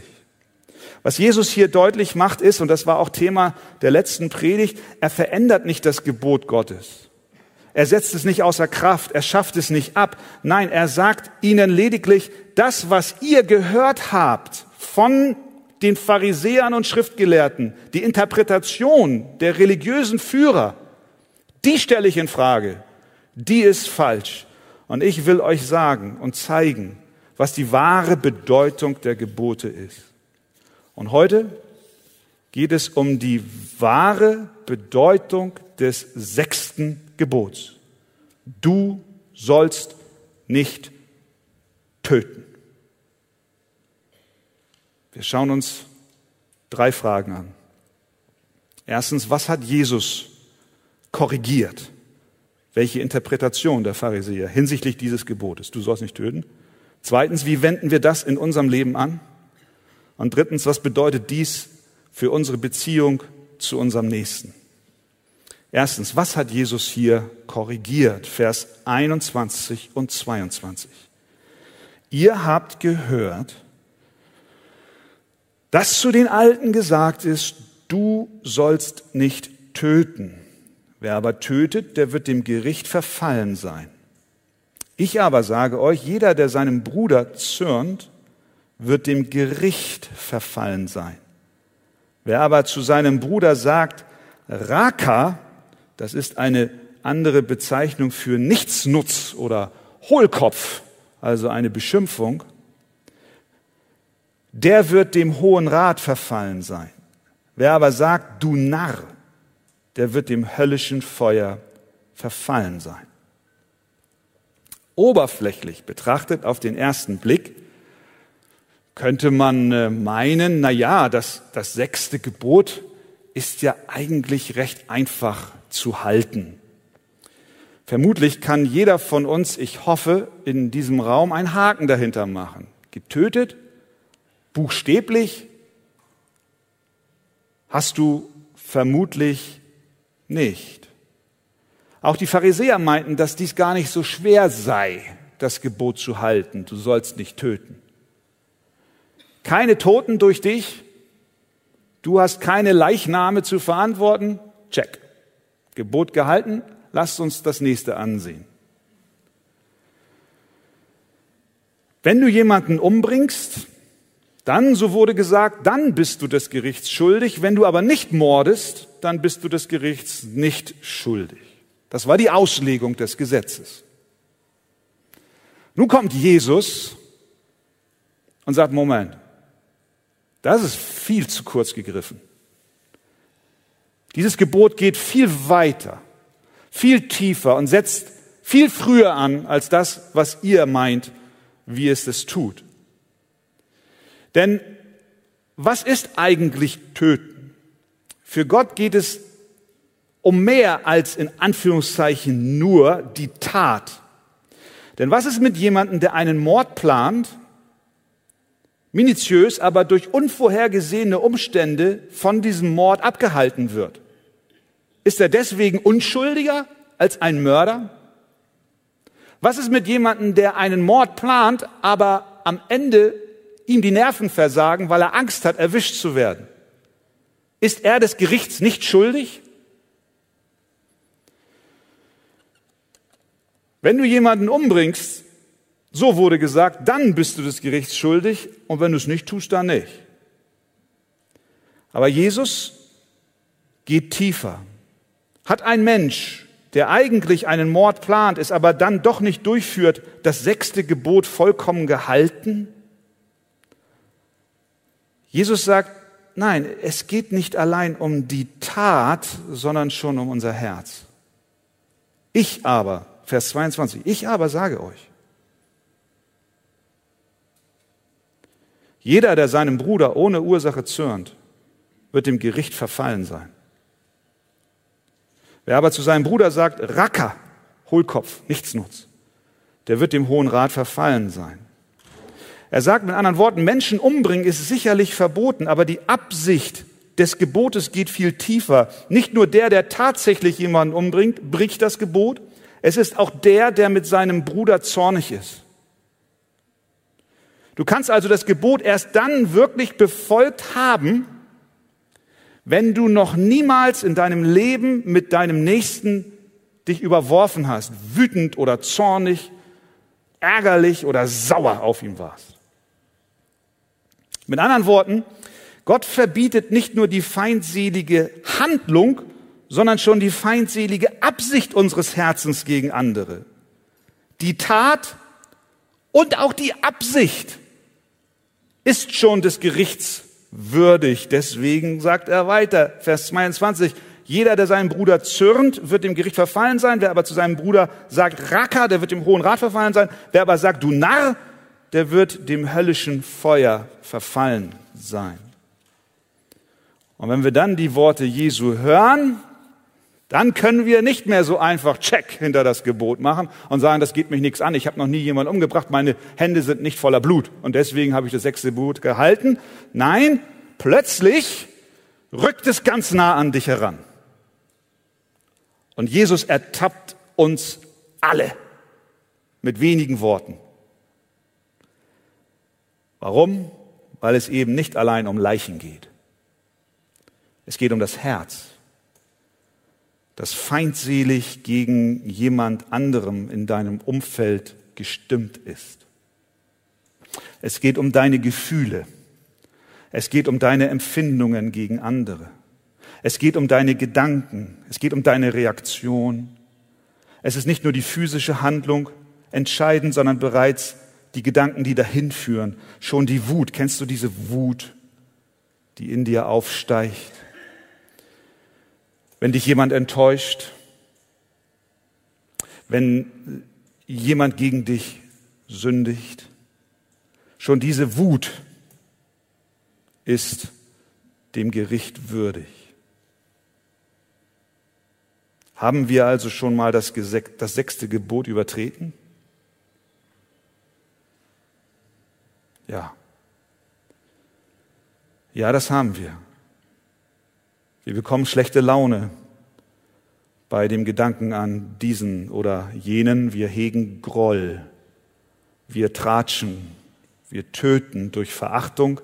Was 1.04 1.18
Jesus 1.18 1.50
hier 1.50 1.68
deutlich 1.68 2.16
macht 2.16 2.42
ist, 2.42 2.62
und 2.62 2.68
das 2.68 2.86
war 2.86 3.00
auch 3.00 3.10
Thema 3.10 3.54
der 3.82 3.92
letzten 3.92 4.30
Predigt, 4.30 4.80
er 5.02 5.10
verändert 5.10 5.66
nicht 5.66 5.86
das 5.86 6.04
Gebot 6.04 6.48
Gottes. 6.48 7.05
Er 7.76 7.86
setzt 7.86 8.16
es 8.16 8.24
nicht 8.24 8.42
außer 8.42 8.70
Kraft, 8.70 9.12
er 9.12 9.22
schafft 9.22 9.58
es 9.58 9.70
nicht 9.70 9.98
ab. 9.98 10.16
Nein, 10.44 10.72
er 10.72 10.88
sagt 10.88 11.30
ihnen 11.42 11.70
lediglich, 11.70 12.32
das, 12.56 12.90
was 12.90 13.16
ihr 13.20 13.44
gehört 13.44 14.14
habt 14.14 14.66
von 14.78 15.36
den 15.82 15.98
Pharisäern 15.98 16.74
und 16.74 16.88
Schriftgelehrten, 16.88 17.74
die 17.94 18.04
Interpretation 18.04 19.26
der 19.40 19.60
religiösen 19.60 20.20
Führer, 20.20 20.76
die 21.66 21.78
stelle 21.78 22.08
ich 22.08 22.16
in 22.16 22.30
Frage. 22.30 22.82
Die 23.36 23.60
ist 23.60 23.90
falsch. 23.90 24.48
Und 24.88 25.04
ich 25.04 25.26
will 25.26 25.42
euch 25.42 25.68
sagen 25.68 26.16
und 26.22 26.38
zeigen, 26.38 26.98
was 27.36 27.52
die 27.52 27.74
wahre 27.74 28.16
Bedeutung 28.16 29.02
der 29.02 29.18
Gebote 29.18 29.68
ist. 29.68 30.00
Und 30.94 31.12
heute 31.12 31.50
geht 32.54 32.72
es 32.72 32.88
um 32.88 33.20
die 33.20 33.44
wahre 33.80 34.48
Bedeutung 34.66 35.52
des 35.78 36.08
sechsten 36.16 37.02
Gebots. 37.18 37.74
Du 38.62 39.04
sollst 39.34 39.96
nicht 40.48 40.92
töten. 42.04 42.44
Wir 45.12 45.24
schauen 45.24 45.50
uns 45.50 45.86
drei 46.70 46.92
Fragen 46.92 47.32
an. 47.32 47.54
Erstens, 48.86 49.30
was 49.30 49.50
hat 49.50 49.64
Jesus 49.64 50.30
korrigiert? 51.12 51.92
Welche 52.74 53.00
Interpretation 53.00 53.84
der 53.84 53.94
Pharisäer 53.94 54.50
hinsichtlich 54.50 54.98
dieses 54.98 55.26
Gebotes? 55.26 55.72
Du 55.72 55.82
sollst 55.82 56.02
nicht 56.02 56.16
töten. 56.16 56.46
Zweitens, 57.02 57.46
wie 57.46 57.62
wenden 57.62 57.92
wir 57.92 58.00
das 58.00 58.24
in 58.24 58.38
unserem 58.38 58.70
Leben 58.70 58.96
an? 58.96 59.20
Und 60.18 60.36
drittens, 60.36 60.66
was 60.66 60.82
bedeutet 60.82 61.30
dies 61.30 61.70
für 62.12 62.32
unsere 62.32 62.58
Beziehung 62.58 63.24
zu 63.58 63.80
unserem 63.80 64.08
Nächsten? 64.08 64.54
Erstens, 65.76 66.16
was 66.16 66.38
hat 66.38 66.52
Jesus 66.52 66.88
hier 66.88 67.30
korrigiert? 67.48 68.28
Vers 68.28 68.66
21 68.86 69.90
und 69.94 70.10
22. 70.10 70.90
Ihr 72.10 72.46
habt 72.46 72.80
gehört, 72.80 73.56
dass 75.72 76.00
zu 76.00 76.14
den 76.14 76.30
Alten 76.30 76.72
gesagt 76.72 77.26
ist, 77.26 77.56
du 77.90 78.30
sollst 78.42 79.16
nicht 79.16 79.74
töten. 79.74 80.40
Wer 81.02 81.16
aber 81.16 81.42
tötet, 81.42 81.98
der 81.98 82.14
wird 82.14 82.28
dem 82.28 82.46
Gericht 82.46 82.88
verfallen 82.88 83.58
sein. 83.58 83.90
Ich 84.96 85.20
aber 85.20 85.44
sage 85.44 85.82
euch, 85.82 86.06
jeder, 86.06 86.36
der 86.36 86.48
seinem 86.48 86.86
Bruder 86.86 87.34
zürnt, 87.34 88.10
wird 88.80 89.08
dem 89.08 89.30
Gericht 89.30 90.06
verfallen 90.06 90.88
sein. 90.88 91.18
Wer 92.24 92.40
aber 92.40 92.64
zu 92.64 92.80
seinem 92.80 93.20
Bruder 93.20 93.58
sagt, 93.58 94.06
Raka, 94.48 95.40
das 95.98 96.14
ist 96.14 96.38
eine 96.38 96.70
andere 97.04 97.42
Bezeichnung 97.42 98.12
für 98.12 98.38
Nichtsnutz 98.38 99.34
oder 99.36 99.72
Hohlkopf, 100.10 100.82
also 101.22 101.50
eine 101.50 101.70
Beschimpfung. 101.70 102.44
Der 104.52 104.90
wird 104.90 105.16
dem 105.16 105.40
Hohen 105.40 105.68
Rat 105.68 106.00
verfallen 106.00 106.62
sein. 106.62 106.90
Wer 107.56 107.74
aber 107.74 107.92
sagt, 107.92 108.44
du 108.44 108.56
Narr, 108.56 109.04
der 109.96 110.14
wird 110.14 110.30
dem 110.30 110.58
höllischen 110.58 111.02
Feuer 111.02 111.60
verfallen 112.14 112.80
sein. 112.80 113.08
Oberflächlich 114.96 115.84
betrachtet 115.84 116.46
auf 116.46 116.60
den 116.60 116.78
ersten 116.78 117.18
Blick 117.18 117.56
könnte 118.96 119.30
man 119.30 119.72
äh, 119.74 119.90
meinen, 119.90 120.62
na 120.62 120.72
ja, 120.72 121.10
das, 121.10 121.44
das 121.52 121.74
sechste 121.74 122.18
Gebot 122.18 122.82
ist 123.34 123.62
ja 123.62 123.76
eigentlich 123.88 124.56
recht 124.56 124.90
einfach 124.90 125.52
zu 125.76 126.04
halten. 126.04 126.60
Vermutlich 127.86 128.42
kann 128.42 128.66
jeder 128.66 128.98
von 128.98 129.26
uns, 129.26 129.58
ich 129.58 129.86
hoffe, 129.86 130.30
in 130.44 130.72
diesem 130.72 131.00
Raum 131.00 131.32
einen 131.32 131.54
Haken 131.54 131.88
dahinter 131.88 132.26
machen. 132.26 132.68
Getötet, 132.90 133.56
buchstäblich, 134.54 135.48
hast 137.70 137.98
du 137.98 138.30
vermutlich 138.56 139.62
nicht. 140.28 140.90
Auch 142.02 142.18
die 142.18 142.28
Pharisäer 142.28 142.80
meinten, 142.80 143.18
dass 143.18 143.36
dies 143.36 143.56
gar 143.56 143.74
nicht 143.74 143.90
so 143.90 144.02
schwer 144.02 144.50
sei, 144.50 145.04
das 145.38 145.62
Gebot 145.62 146.00
zu 146.00 146.20
halten. 146.20 146.66
Du 146.66 146.76
sollst 146.76 147.18
nicht 147.18 147.38
töten. 147.38 147.82
Keine 149.44 149.78
Toten 149.78 150.18
durch 150.18 150.42
dich. 150.42 150.84
Du 152.02 152.20
hast 152.20 152.42
keine 152.42 152.72
Leichname 152.72 153.44
zu 153.44 153.60
verantworten. 153.60 154.40
Check. 154.72 155.00
Gebot 155.76 156.14
gehalten, 156.14 156.64
lasst 156.92 157.20
uns 157.20 157.44
das 157.44 157.62
nächste 157.62 157.98
ansehen. 157.98 158.46
Wenn 162.02 162.22
du 162.22 162.28
jemanden 162.28 162.80
umbringst, 162.80 163.68
dann, 164.46 164.76
so 164.76 164.92
wurde 164.92 165.16
gesagt, 165.16 165.66
dann 165.66 165.96
bist 165.96 166.22
du 166.22 166.28
des 166.28 166.52
Gerichts 166.52 166.92
schuldig. 166.92 167.42
Wenn 167.42 167.56
du 167.56 167.66
aber 167.66 167.82
nicht 167.82 168.14
mordest, 168.14 168.88
dann 169.02 169.22
bist 169.22 169.44
du 169.44 169.50
des 169.50 169.68
Gerichts 169.68 170.24
nicht 170.24 170.76
schuldig. 170.82 171.40
Das 171.90 172.08
war 172.08 172.18
die 172.18 172.30
Auslegung 172.30 172.96
des 172.96 173.18
Gesetzes. 173.18 173.84
Nun 175.74 175.88
kommt 175.88 176.14
Jesus 176.14 176.96
und 178.46 178.54
sagt, 178.54 178.72
Moment, 178.72 179.18
das 180.42 180.64
ist 180.64 180.76
viel 180.76 181.28
zu 181.28 181.44
kurz 181.44 181.74
gegriffen. 181.74 182.22
Dieses 184.16 184.38
Gebot 184.38 184.78
geht 184.78 184.96
viel 184.96 185.30
weiter, 185.50 186.02
viel 186.72 187.08
tiefer 187.08 187.56
und 187.58 187.68
setzt 187.68 188.08
viel 188.42 188.70
früher 188.70 189.14
an 189.14 189.46
als 189.46 189.70
das, 189.70 190.10
was 190.14 190.40
ihr 190.42 190.66
meint, 190.66 191.12
wie 191.66 191.90
es 191.90 192.08
es 192.08 192.26
tut. 192.26 192.64
Denn 194.36 194.62
was 195.58 195.84
ist 195.84 196.12
eigentlich 196.18 196.80
töten? 196.94 197.56
Für 198.24 198.46
Gott 198.46 198.76
geht 198.76 198.96
es 198.96 199.20
um 200.22 200.44
mehr 200.44 200.88
als 200.88 201.16
in 201.16 201.30
Anführungszeichen 201.38 202.58
nur 202.58 203.02
die 203.18 203.28
Tat. 203.28 204.02
Denn 204.98 205.12
was 205.12 205.26
ist 205.26 205.42
mit 205.42 205.58
jemandem, 205.58 206.00
der 206.00 206.14
einen 206.14 206.38
Mord 206.38 206.76
plant, 206.76 207.30
minutiös, 208.92 209.60
aber 209.60 209.84
durch 209.84 210.14
unvorhergesehene 210.14 211.20
Umstände 211.20 212.04
von 212.12 212.42
diesem 212.42 212.74
Mord 212.74 213.04
abgehalten 213.04 213.74
wird? 213.74 214.02
Ist 215.06 215.22
er 215.22 215.30
deswegen 215.30 215.78
unschuldiger 215.78 216.68
als 216.98 217.22
ein 217.22 217.42
Mörder? 217.42 217.92
Was 219.40 219.60
ist 219.60 219.72
mit 219.72 219.88
jemandem, 219.88 220.34
der 220.34 220.58
einen 220.58 220.82
Mord 220.82 221.16
plant, 221.16 221.70
aber 221.84 222.42
am 222.44 222.60
Ende 222.68 223.14
ihm 223.68 223.84
die 223.84 223.92
Nerven 223.92 224.32
versagen, 224.32 224.90
weil 224.90 225.02
er 225.02 225.14
Angst 225.14 225.46
hat, 225.46 225.58
erwischt 225.58 225.96
zu 225.96 226.16
werden? 226.16 226.48
Ist 227.60 227.84
er 227.84 228.00
des 228.00 228.18
Gerichts 228.18 228.60
nicht 228.60 228.84
schuldig? 228.84 229.42
Wenn 233.82 234.00
du 234.00 234.04
jemanden 234.04 234.50
umbringst, 234.50 235.24
so 235.92 236.16
wurde 236.16 236.40
gesagt, 236.40 236.88
dann 236.88 237.14
bist 237.14 237.38
du 237.38 237.44
des 237.44 237.62
Gerichts 237.62 237.96
schuldig 237.96 238.50
und 238.66 238.80
wenn 238.80 238.92
du 238.92 238.98
es 238.98 239.06
nicht 239.06 239.28
tust, 239.28 239.52
dann 239.52 239.68
nicht. 239.68 239.88
Aber 241.94 242.08
Jesus 242.08 242.90
geht 243.86 244.10
tiefer. 244.10 244.60
Hat 245.46 245.62
ein 245.62 245.84
Mensch, 245.84 246.48
der 246.74 246.90
eigentlich 246.90 247.48
einen 247.48 247.70
Mord 247.70 248.02
plant, 248.02 248.38
es 248.38 248.52
aber 248.52 248.74
dann 248.74 249.02
doch 249.04 249.22
nicht 249.22 249.46
durchführt, 249.46 250.02
das 250.24 250.44
sechste 250.44 250.84
Gebot 250.84 251.28
vollkommen 251.28 251.88
gehalten? 251.88 252.68
Jesus 255.30 255.64
sagt, 255.64 255.92
nein, 256.36 256.66
es 256.82 257.08
geht 257.08 257.32
nicht 257.32 257.56
allein 257.56 257.96
um 257.96 258.28
die 258.28 258.48
Tat, 258.60 259.28
sondern 259.52 259.92
schon 259.92 260.18
um 260.18 260.30
unser 260.30 260.52
Herz. 260.52 261.06
Ich 262.34 262.66
aber, 262.66 263.06
Vers 263.24 263.50
22, 263.50 264.02
ich 264.06 264.28
aber 264.28 264.50
sage 264.50 264.82
euch, 264.84 265.10
jeder, 269.00 269.36
der 269.36 269.48
seinem 269.48 269.78
Bruder 269.78 270.16
ohne 270.16 270.42
Ursache 270.42 270.84
zürnt, 270.84 271.36
wird 272.12 272.26
dem 272.26 272.40
Gericht 272.40 272.74
verfallen 272.74 273.24
sein. 273.24 273.55
Wer 275.66 275.78
aber 275.78 275.92
zu 275.92 276.02
seinem 276.02 276.24
Bruder 276.24 276.52
sagt, 276.52 276.80
Racker, 276.96 277.36
Hohlkopf, 277.92 278.42
Nichtsnutz, 278.48 279.08
der 279.88 280.00
wird 280.00 280.14
dem 280.14 280.28
Hohen 280.28 280.48
Rat 280.48 280.72
verfallen 280.72 281.30
sein. 281.30 281.60
Er 282.72 282.82
sagt 282.82 283.06
mit 283.06 283.16
anderen 283.16 283.38
Worten, 283.38 283.64
Menschen 283.64 284.00
umbringen 284.00 284.46
ist 284.46 284.68
sicherlich 284.68 285.16
verboten, 285.16 285.68
aber 285.68 285.86
die 285.86 286.00
Absicht 286.08 286.86
des 287.18 287.38
Gebotes 287.38 287.92
geht 287.92 288.10
viel 288.10 288.34
tiefer. 288.34 288.90
Nicht 289.10 289.34
nur 289.34 289.48
der, 289.48 289.70
der 289.70 289.90
tatsächlich 289.90 290.58
jemanden 290.60 290.94
umbringt, 290.94 291.52
bricht 291.52 291.82
das 291.82 292.00
Gebot, 292.00 292.42
es 292.82 292.98
ist 292.98 293.18
auch 293.18 293.32
der, 293.32 293.72
der 293.72 293.90
mit 293.90 294.06
seinem 294.06 294.46
Bruder 294.46 294.82
zornig 294.82 295.32
ist. 295.32 295.64
Du 297.76 297.84
kannst 297.84 298.12
also 298.12 298.30
das 298.30 298.46
Gebot 298.46 298.82
erst 298.82 299.16
dann 299.16 299.54
wirklich 299.54 299.98
befolgt 299.98 300.76
haben, 300.76 301.28
wenn 302.66 302.96
du 302.96 303.08
noch 303.08 303.36
niemals 303.36 304.04
in 304.04 304.16
deinem 304.16 304.44
Leben 304.44 305.04
mit 305.06 305.34
deinem 305.34 305.64
Nächsten 305.64 306.34
dich 306.88 307.02
überworfen 307.02 307.68
hast, 307.68 307.94
wütend 308.16 308.58
oder 308.58 308.82
zornig, 308.82 309.52
ärgerlich 310.40 311.06
oder 311.06 311.28
sauer 311.28 311.82
auf 311.82 312.04
ihn 312.04 312.20
warst. 312.20 312.58
Mit 314.48 314.60
anderen 314.60 314.86
Worten, 314.86 315.24
Gott 315.86 316.06
verbietet 316.06 316.72
nicht 316.72 316.96
nur 316.96 317.08
die 317.08 317.22
feindselige 317.22 318.32
Handlung, 318.60 319.22
sondern 319.70 320.00
schon 320.00 320.20
die 320.20 320.32
feindselige 320.32 321.22
Absicht 321.22 321.74
unseres 321.74 322.16
Herzens 322.16 322.66
gegen 322.66 322.92
andere. 322.92 323.46
Die 324.42 324.58
Tat 324.58 325.16
und 326.12 326.38
auch 326.38 326.54
die 326.54 326.74
Absicht 326.84 327.60
ist 328.84 329.16
schon 329.16 329.42
des 329.42 329.60
Gerichts 329.60 330.25
würdig. 330.56 331.28
Deswegen 331.28 332.00
sagt 332.00 332.30
er 332.30 332.48
weiter, 332.48 332.94
Vers 333.00 333.28
22, 333.28 333.94
jeder, 334.26 334.56
der 334.56 334.66
seinen 334.66 334.90
Bruder 334.90 335.22
zürnt, 335.22 335.90
wird 335.90 336.04
dem 336.04 336.16
Gericht 336.16 336.36
verfallen 336.36 336.80
sein. 336.80 337.02
Wer 337.02 337.12
aber 337.12 337.26
zu 337.26 337.34
seinem 337.34 337.56
Bruder 337.56 337.90
sagt, 338.08 338.52
Raka, 338.52 338.88
der 338.88 339.02
wird 339.02 339.12
dem 339.12 339.26
Hohen 339.26 339.42
Rat 339.42 339.60
verfallen 339.60 339.94
sein. 339.94 340.10
Wer 340.32 340.42
aber 340.42 340.58
sagt, 340.58 340.84
du 340.84 340.92
Narr, 340.92 341.36
der 341.94 342.10
wird 342.10 342.50
dem 342.50 342.74
höllischen 342.74 343.22
Feuer 343.22 343.88
verfallen 344.02 344.74
sein. 344.96 345.38
Und 347.18 347.30
wenn 347.30 347.44
wir 347.44 347.52
dann 347.52 347.76
die 347.76 347.94
Worte 347.94 348.26
Jesu 348.26 348.78
hören, 348.78 349.38
dann 350.28 350.56
können 350.56 350.86
wir 350.86 351.02
nicht 351.02 351.28
mehr 351.28 351.44
so 351.44 351.60
einfach 351.60 352.00
Check 352.00 352.32
hinter 352.32 352.64
das 352.64 352.84
Gebot 352.84 353.20
machen 353.20 353.50
und 353.70 353.80
sagen, 353.80 354.00
das 354.00 354.14
geht 354.14 354.32
mich 354.32 354.42
nichts 354.42 354.60
an, 354.60 354.74
ich 354.74 354.88
habe 354.88 354.98
noch 354.98 355.08
nie 355.08 355.20
jemanden 355.20 355.52
umgebracht, 355.54 355.92
meine 355.92 356.16
Hände 356.36 356.64
sind 356.64 356.82
nicht 356.82 356.98
voller 356.98 357.20
Blut 357.20 357.52
und 357.62 357.76
deswegen 357.76 358.14
habe 358.14 358.26
ich 358.26 358.34
das 358.34 358.42
sechste 358.42 358.70
Gebot 358.70 359.02
gehalten. 359.02 359.60
Nein, 359.94 360.40
plötzlich 360.80 361.68
rückt 362.34 362.66
es 362.66 362.84
ganz 362.84 363.14
nah 363.14 363.36
an 363.36 363.52
dich 363.52 363.68
heran. 363.68 364.00
Und 365.96 366.10
Jesus 366.10 366.44
ertappt 366.44 367.16
uns 367.36 367.80
alle 368.20 368.52
mit 369.62 369.80
wenigen 369.80 370.20
Worten. 370.20 370.58
Warum? 373.20 373.72
Weil 374.20 374.36
es 374.36 374.50
eben 374.50 374.76
nicht 374.76 374.98
allein 374.98 375.28
um 375.28 375.38
Leichen 375.38 375.80
geht. 375.80 376.10
Es 377.66 377.78
geht 377.78 377.92
um 377.92 378.00
das 378.00 378.18
Herz, 378.18 378.75
das 380.36 380.54
feindselig 380.54 381.64
gegen 381.64 382.28
jemand 382.28 382.92
anderem 382.92 383.50
in 383.50 383.68
deinem 383.68 384.00
Umfeld 384.02 384.76
gestimmt 384.96 385.58
ist. 385.58 386.06
Es 387.62 387.80
geht 387.80 387.98
um 387.98 388.12
deine 388.12 388.40
Gefühle. 388.40 389.08
Es 390.12 390.30
geht 390.30 390.48
um 390.48 390.60
deine 390.60 390.90
Empfindungen 390.90 391.72
gegen 391.72 392.00
andere. 392.00 392.50
Es 393.24 393.40
geht 393.40 393.58
um 393.58 393.68
deine 393.68 393.96
Gedanken. 393.96 394.78
Es 394.90 395.00
geht 395.00 395.14
um 395.14 395.24
deine 395.24 395.54
Reaktion. 395.54 396.56
Es 397.42 397.56
ist 397.56 397.66
nicht 397.66 397.84
nur 397.84 397.94
die 397.94 398.02
physische 398.02 398.62
Handlung 398.62 399.10
entscheidend, 399.52 400.14
sondern 400.14 400.40
bereits 400.40 400.98
die 401.34 401.44
Gedanken, 401.44 401.84
die 401.84 401.96
dahin 401.96 402.32
führen. 402.32 402.78
Schon 403.00 403.26
die 403.26 403.48
Wut. 403.48 403.74
Kennst 403.74 404.00
du 404.02 404.06
diese 404.06 404.32
Wut, 404.50 404.96
die 405.98 406.12
in 406.12 406.26
dir 406.26 406.48
aufsteigt? 406.48 407.32
Wenn 409.40 409.52
dich 409.52 409.66
jemand 409.66 409.92
enttäuscht, 409.92 410.72
wenn 412.88 413.64
jemand 414.08 414.58
gegen 414.58 414.86
dich 414.86 415.22
sündigt, 415.68 416.48
schon 417.58 417.80
diese 417.80 418.18
Wut 418.18 418.62
ist 420.24 420.70
dem 421.56 421.72
Gericht 421.72 422.30
würdig. 422.30 422.68
Haben 425.76 426.10
wir 426.10 426.26
also 426.26 426.50
schon 426.50 426.76
mal 426.76 426.92
das, 426.92 427.14
das 427.58 427.74
sechste 427.74 428.08
Gebot 428.08 428.48
übertreten? 428.48 429.14
Ja. 432.88 433.14
Ja, 435.54 435.72
das 435.72 435.90
haben 435.90 436.18
wir. 436.18 436.38
Wir 438.06 438.14
bekommen 438.14 438.46
schlechte 438.46 438.82
Laune 438.82 439.32
bei 440.70 440.88
dem 440.88 441.06
Gedanken 441.06 441.54
an 441.54 441.96
diesen 442.04 442.52
oder 442.52 442.92
jenen. 442.94 443.52
Wir 443.52 443.68
hegen 443.68 444.22
Groll. 444.22 444.86
Wir 445.88 446.14
tratschen. 446.14 446.88
Wir 447.50 447.72
töten 447.72 448.32
durch 448.32 448.54
Verachtung. 448.54 449.22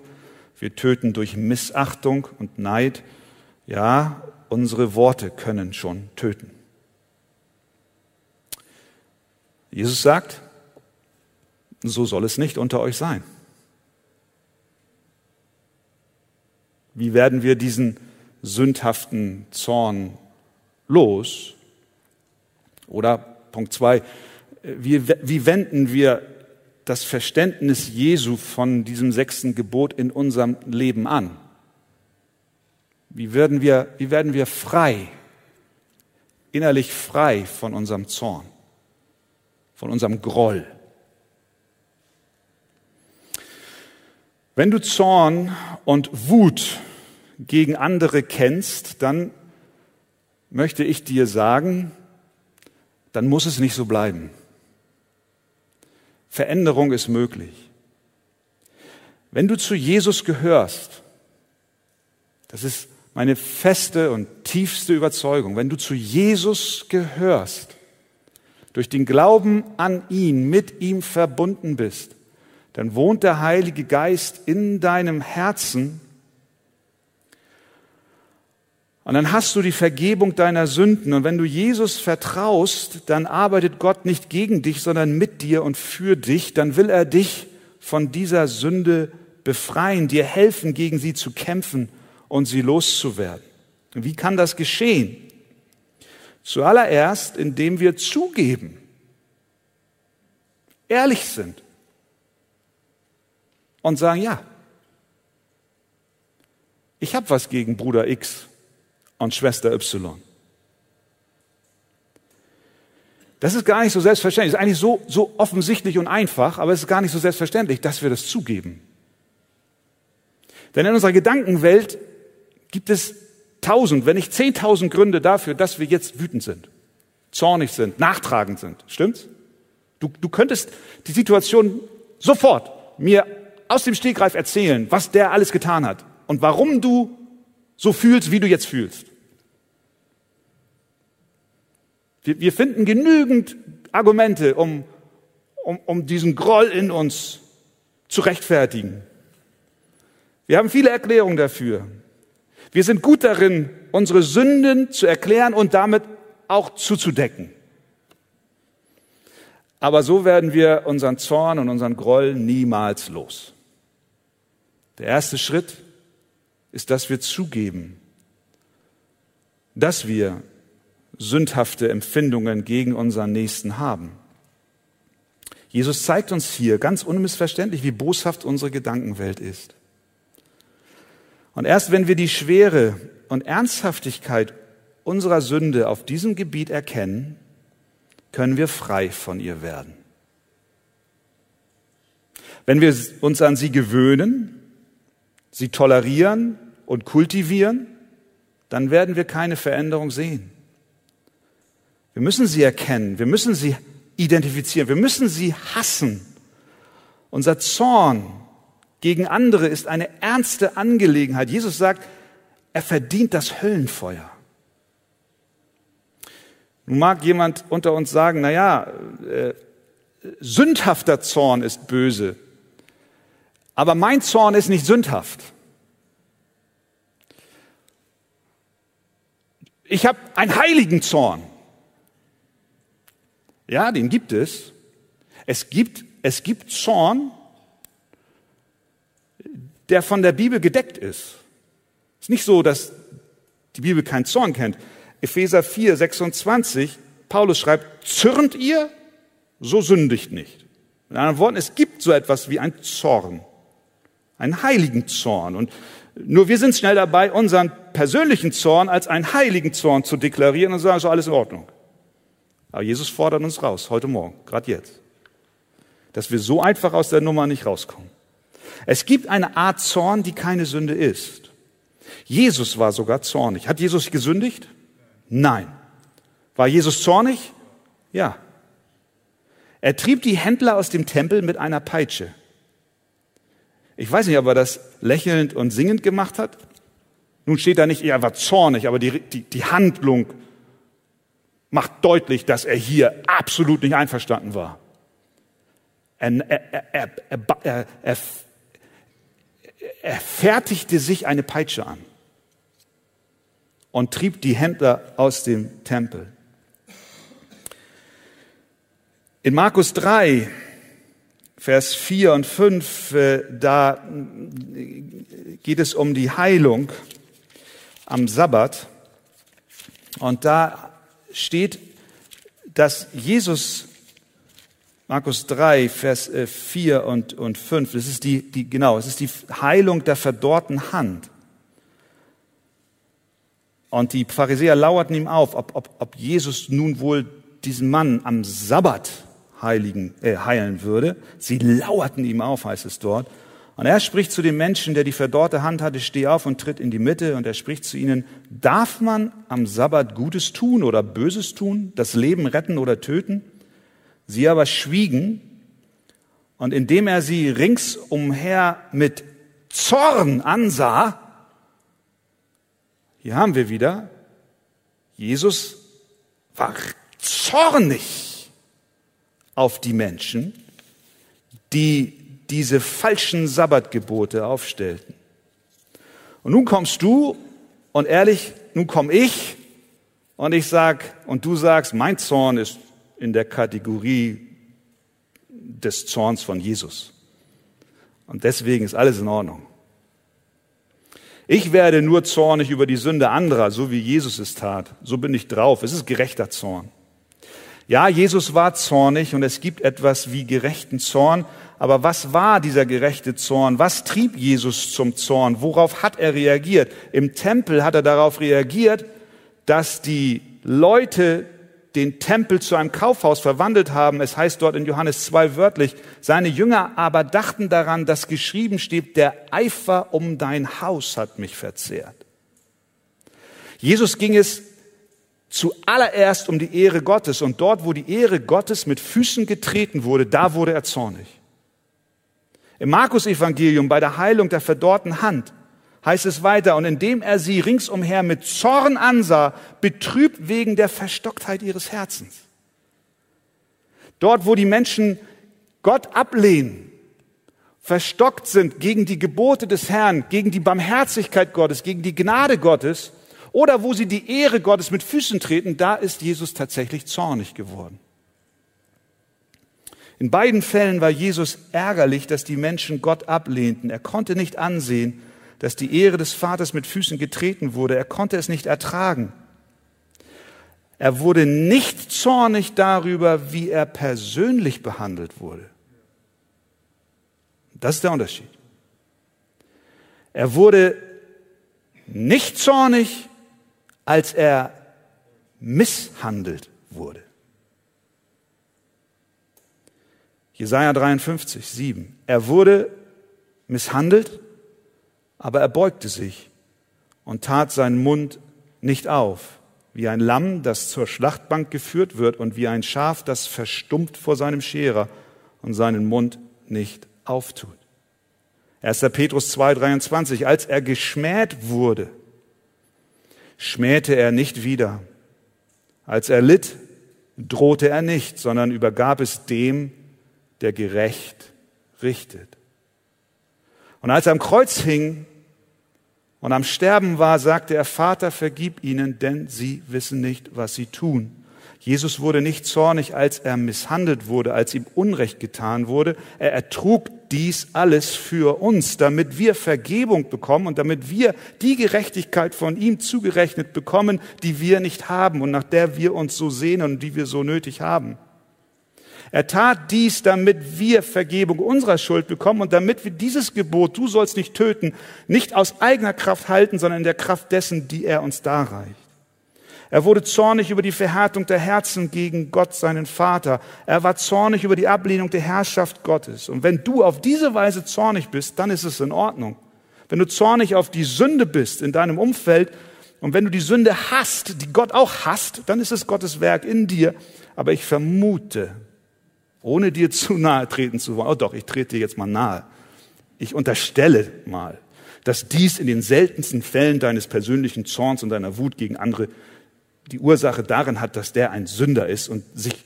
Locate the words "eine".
209.88-210.22, 269.27-269.57, 301.25-301.41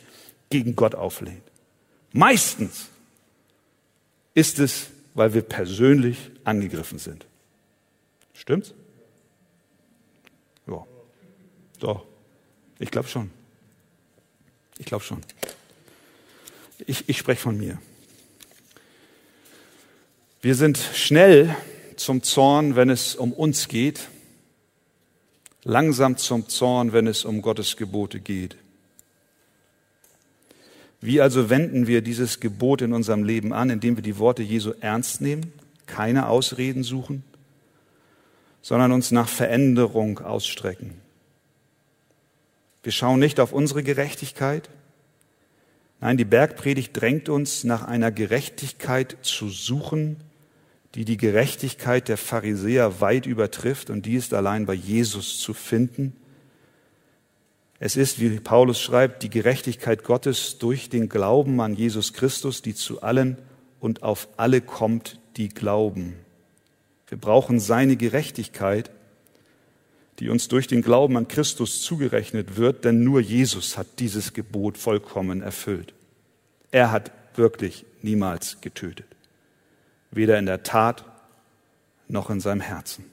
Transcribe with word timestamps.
gegen 0.50 0.76
Gott 0.76 0.96
auflehnt. 0.96 1.42
Meistens 2.12 2.90
ist 4.34 4.60
es, 4.60 4.88
weil 5.14 5.34
wir 5.34 5.42
persönlich 5.42 6.32
angegriffen 6.44 7.00
sind. 7.00 7.26
Stimmt's? 8.34 8.74
Ja. 10.68 10.86
Doch. 11.80 12.06
Ich 12.80 12.92
glaube 12.92 13.08
schon. 13.08 13.32
Ich 14.78 14.86
glaube 14.86 15.04
schon. 15.04 15.22
Ich, 16.86 17.10
ich 17.10 17.18
spreche 17.18 17.42
von 17.42 17.58
mir. 17.58 17.80
Wir 20.42 20.56
sind 20.56 20.78
schnell 20.78 21.56
zum 21.96 22.22
Zorn, 22.22 22.76
wenn 22.76 22.90
es 22.90 23.16
um 23.16 23.34
uns 23.34 23.68
geht, 23.68 24.10
langsam 25.64 26.18
zum 26.18 26.48
Zorn, 26.48 26.94
wenn 26.94 27.08
es 27.08 27.26
um 27.26 27.42
Gottes 27.42 27.78
Gebote 27.78 28.20
geht. 28.20 28.56
Wie 31.02 31.22
also 31.22 31.50
wenden 31.50 31.88
wir 31.88 32.02
dieses 32.02 32.40
Gebot 32.40 32.82
in 32.82 32.94
unserem 32.94 33.24
Leben 33.24 33.54
an, 33.54 33.70
indem 33.70 33.96
wir 33.96 34.04
die 34.04 34.18
Worte 34.18 34.44
Jesu 34.44 34.74
ernst 34.80 35.22
nehmen, 35.22 35.54
keine 35.88 36.28
Ausreden 36.28 36.84
suchen, 36.84 37.24
sondern 38.62 38.92
uns 38.92 39.12
nach 39.12 39.28
Veränderung 39.28 40.20
ausstrecken? 40.20 40.94
Wir 42.84 42.92
schauen 42.92 43.20
nicht 43.20 43.40
auf 43.40 43.52
unsere 43.52 43.82
Gerechtigkeit, 43.82 44.70
Nein, 46.06 46.18
die 46.18 46.24
Bergpredigt 46.26 46.92
drängt 46.94 47.30
uns 47.30 47.64
nach 47.64 47.82
einer 47.82 48.12
Gerechtigkeit 48.12 49.18
zu 49.24 49.50
suchen, 49.50 50.18
die 50.94 51.04
die 51.04 51.18
Gerechtigkeit 51.18 52.10
der 52.10 52.18
Pharisäer 52.18 53.02
weit 53.02 53.26
übertrifft 53.26 53.90
und 53.90 54.06
die 54.06 54.14
ist 54.14 54.32
allein 54.32 54.68
bei 54.68 54.76
Jesus 54.76 55.40
zu 55.40 55.56
finden. 55.56 56.16
Es 57.80 57.96
ist, 57.96 58.20
wie 58.20 58.40
Paulus 58.40 58.80
schreibt, 58.80 59.24
die 59.24 59.32
Gerechtigkeit 59.32 60.04
Gottes 60.04 60.60
durch 60.60 60.90
den 60.90 61.10
Glauben 61.10 61.60
an 61.60 61.74
Jesus 61.74 62.14
Christus, 62.14 62.62
die 62.62 62.76
zu 62.76 63.02
allen 63.02 63.40
und 63.80 64.04
auf 64.04 64.28
alle 64.38 64.62
kommt, 64.62 65.20
die 65.38 65.50
glauben. 65.50 66.14
Wir 67.08 67.18
brauchen 67.18 67.60
seine 67.60 67.96
Gerechtigkeit, 67.96 68.92
die 70.20 70.30
uns 70.30 70.50
durch 70.50 70.68
den 70.68 70.84
Glauben 70.84 71.18
an 71.18 71.28
Christus 71.28 71.82
zugerechnet 71.82 72.58
wird, 72.58 72.86
denn 72.86 73.04
nur 73.04 73.22
Jesus 73.22 73.76
hat 73.76 73.88
dieses 73.98 74.34
Gebot 74.34 74.78
vollkommen 74.78 75.42
erfüllt. 75.42 75.95
Er 76.76 76.92
hat 76.92 77.12
wirklich 77.36 77.86
niemals 78.02 78.60
getötet, 78.60 79.08
weder 80.12 80.38
in 80.38 80.46
der 80.46 80.64
Tat 80.64 81.06
noch 82.10 82.30
in 82.30 82.42
seinem 82.42 82.60
Herzen. 82.60 83.06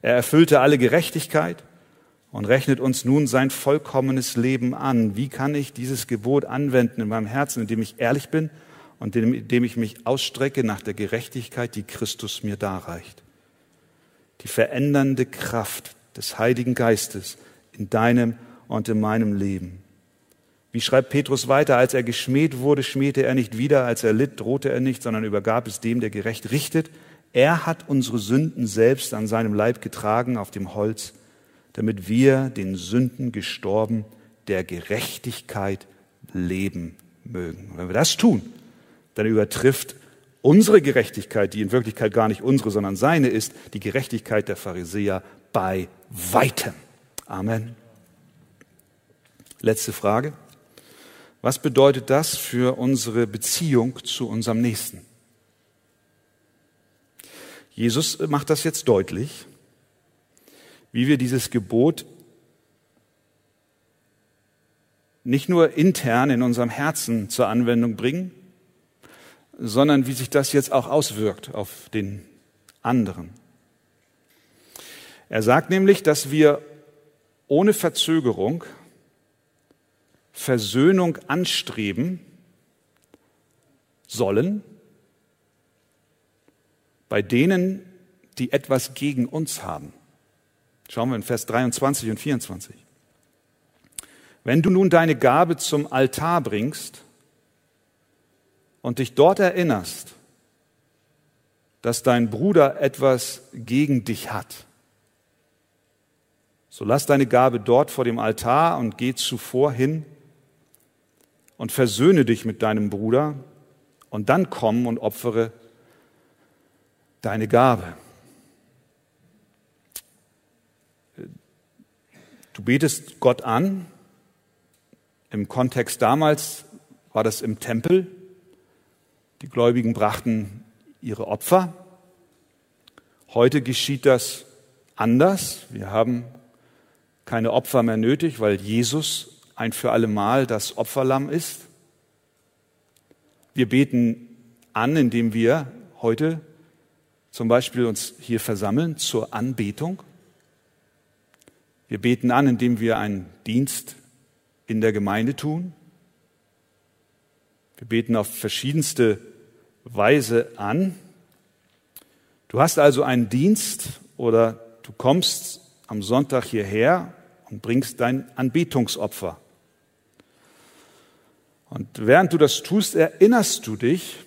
Er 0.00 0.14
erfüllte 0.14 0.60
alle 0.60 0.78
Gerechtigkeit 0.78 1.64
und 2.30 2.44
rechnet 2.44 2.78
uns 2.78 3.04
nun 3.04 3.26
sein 3.26 3.50
vollkommenes 3.50 4.36
Leben 4.36 4.74
an. 4.74 5.16
Wie 5.16 5.28
kann 5.28 5.56
ich 5.56 5.72
dieses 5.72 6.06
Gebot 6.06 6.44
anwenden 6.44 7.00
in 7.00 7.08
meinem 7.08 7.26
Herzen, 7.26 7.62
indem 7.62 7.82
ich 7.82 7.96
ehrlich 7.98 8.28
bin 8.28 8.50
und 9.00 9.16
indem 9.16 9.64
ich 9.64 9.76
mich 9.76 10.06
ausstrecke 10.06 10.62
nach 10.62 10.82
der 10.82 10.94
Gerechtigkeit, 10.94 11.74
die 11.74 11.82
Christus 11.82 12.44
mir 12.44 12.56
darreicht? 12.56 13.24
die 14.44 14.48
verändernde 14.48 15.26
Kraft 15.26 15.96
des 16.16 16.38
Heiligen 16.38 16.74
Geistes 16.74 17.38
in 17.72 17.90
deinem 17.90 18.36
und 18.68 18.88
in 18.88 19.00
meinem 19.00 19.36
Leben. 19.36 19.83
Wie 20.74 20.80
schreibt 20.80 21.10
Petrus 21.10 21.46
weiter, 21.46 21.76
als 21.76 21.94
er 21.94 22.02
geschmäht 22.02 22.58
wurde, 22.58 22.82
schmähte 22.82 23.22
er 23.22 23.36
nicht 23.36 23.56
wieder, 23.56 23.84
als 23.84 24.02
er 24.02 24.12
litt, 24.12 24.40
drohte 24.40 24.72
er 24.72 24.80
nicht, 24.80 25.04
sondern 25.04 25.22
übergab 25.22 25.68
es 25.68 25.78
dem, 25.78 26.00
der 26.00 26.10
gerecht 26.10 26.50
richtet. 26.50 26.90
Er 27.32 27.64
hat 27.64 27.84
unsere 27.86 28.18
Sünden 28.18 28.66
selbst 28.66 29.14
an 29.14 29.28
seinem 29.28 29.54
Leib 29.54 29.80
getragen 29.82 30.36
auf 30.36 30.50
dem 30.50 30.74
Holz, 30.74 31.12
damit 31.74 32.08
wir 32.08 32.50
den 32.50 32.74
Sünden 32.74 33.30
gestorben, 33.30 34.04
der 34.48 34.64
Gerechtigkeit 34.64 35.86
leben 36.32 36.96
mögen. 37.22 37.70
Und 37.70 37.78
wenn 37.78 37.88
wir 37.88 37.94
das 37.94 38.16
tun, 38.16 38.42
dann 39.14 39.26
übertrifft 39.26 39.94
unsere 40.42 40.82
Gerechtigkeit, 40.82 41.54
die 41.54 41.60
in 41.60 41.70
Wirklichkeit 41.70 42.12
gar 42.12 42.26
nicht 42.26 42.42
unsere, 42.42 42.72
sondern 42.72 42.96
seine 42.96 43.28
ist, 43.28 43.52
die 43.74 43.80
Gerechtigkeit 43.80 44.48
der 44.48 44.56
Pharisäer 44.56 45.22
bei 45.52 45.86
weitem. 46.10 46.72
Amen. 47.26 47.76
Letzte 49.60 49.92
Frage. 49.92 50.32
Was 51.44 51.58
bedeutet 51.58 52.08
das 52.08 52.38
für 52.38 52.78
unsere 52.78 53.26
Beziehung 53.26 54.02
zu 54.02 54.30
unserem 54.30 54.62
Nächsten? 54.62 55.04
Jesus 57.70 58.18
macht 58.18 58.48
das 58.48 58.64
jetzt 58.64 58.88
deutlich, 58.88 59.44
wie 60.90 61.06
wir 61.06 61.18
dieses 61.18 61.50
Gebot 61.50 62.06
nicht 65.22 65.50
nur 65.50 65.74
intern 65.76 66.30
in 66.30 66.40
unserem 66.40 66.70
Herzen 66.70 67.28
zur 67.28 67.48
Anwendung 67.48 67.94
bringen, 67.94 68.30
sondern 69.58 70.06
wie 70.06 70.14
sich 70.14 70.30
das 70.30 70.54
jetzt 70.54 70.72
auch 70.72 70.88
auswirkt 70.88 71.54
auf 71.54 71.90
den 71.90 72.24
anderen. 72.80 73.28
Er 75.28 75.42
sagt 75.42 75.68
nämlich, 75.68 76.02
dass 76.02 76.30
wir 76.30 76.62
ohne 77.48 77.74
Verzögerung 77.74 78.64
Versöhnung 80.34 81.16
anstreben 81.28 82.18
sollen 84.08 84.64
bei 87.08 87.22
denen, 87.22 87.86
die 88.38 88.50
etwas 88.50 88.94
gegen 88.94 89.26
uns 89.26 89.62
haben. 89.62 89.92
Schauen 90.90 91.10
wir 91.10 91.16
in 91.16 91.22
Vers 91.22 91.46
23 91.46 92.10
und 92.10 92.18
24. 92.18 92.74
Wenn 94.42 94.60
du 94.60 94.70
nun 94.70 94.90
deine 94.90 95.14
Gabe 95.14 95.56
zum 95.56 95.90
Altar 95.92 96.40
bringst 96.40 97.02
und 98.82 98.98
dich 98.98 99.14
dort 99.14 99.38
erinnerst, 99.38 100.14
dass 101.80 102.02
dein 102.02 102.28
Bruder 102.28 102.80
etwas 102.80 103.42
gegen 103.54 104.04
dich 104.04 104.32
hat, 104.32 104.66
so 106.68 106.84
lass 106.84 107.06
deine 107.06 107.26
Gabe 107.26 107.60
dort 107.60 107.92
vor 107.92 108.04
dem 108.04 108.18
Altar 108.18 108.78
und 108.78 108.98
geh 108.98 109.14
zuvor 109.14 109.70
hin 109.70 110.04
und 111.56 111.72
versöhne 111.72 112.24
dich 112.24 112.44
mit 112.44 112.62
deinem 112.62 112.90
Bruder 112.90 113.34
und 114.10 114.28
dann 114.28 114.50
komm 114.50 114.86
und 114.86 114.98
opfere 114.98 115.52
deine 117.20 117.48
Gabe. 117.48 117.94
Du 122.52 122.62
betest 122.62 123.18
Gott 123.18 123.42
an. 123.42 123.86
Im 125.30 125.48
Kontext 125.48 126.00
damals 126.00 126.64
war 127.12 127.24
das 127.24 127.42
im 127.42 127.58
Tempel. 127.58 128.06
Die 129.42 129.48
Gläubigen 129.48 129.92
brachten 129.92 130.64
ihre 131.00 131.26
Opfer. 131.26 131.72
Heute 133.34 133.62
geschieht 133.62 134.06
das 134.06 134.46
anders. 134.94 135.66
Wir 135.70 135.90
haben 135.90 136.24
keine 137.24 137.52
Opfer 137.52 137.82
mehr 137.82 137.96
nötig, 137.96 138.38
weil 138.38 138.60
Jesus 138.60 139.33
ein 139.56 139.72
für 139.72 139.92
alle 139.92 140.06
Mal 140.06 140.46
das 140.46 140.76
Opferlamm 140.76 141.28
ist. 141.28 141.62
Wir 143.54 143.68
beten 143.68 144.28
an, 144.72 144.96
indem 144.96 145.32
wir 145.32 145.70
heute 146.02 146.40
zum 147.30 147.48
Beispiel 147.48 147.86
uns 147.86 148.14
hier 148.20 148.40
versammeln 148.40 148.96
zur 148.96 149.34
Anbetung. 149.34 150.02
Wir 151.88 152.00
beten 152.00 152.30
an, 152.30 152.46
indem 152.46 152.80
wir 152.80 152.98
einen 152.98 153.26
Dienst 153.46 153.96
in 154.66 154.80
der 154.80 154.92
Gemeinde 154.92 155.36
tun. 155.36 155.72
Wir 157.76 157.88
beten 157.88 158.16
auf 158.16 158.32
verschiedenste 158.34 159.20
Weise 159.84 160.50
an. 160.56 160.94
Du 162.48 162.60
hast 162.60 162.78
also 162.78 163.02
einen 163.02 163.28
Dienst 163.28 164.00
oder 164.16 164.60
du 164.82 164.92
kommst 164.92 165.60
am 165.86 166.02
Sonntag 166.02 166.44
hierher 166.44 167.12
und 167.50 167.62
bringst 167.62 168.00
dein 168.00 168.26
Anbetungsopfer. 168.36 169.38
Und 171.74 171.88
während 172.06 172.32
du 172.32 172.38
das 172.38 172.62
tust, 172.62 172.94
erinnerst 172.94 173.66
du 173.66 173.74
dich, 173.74 174.24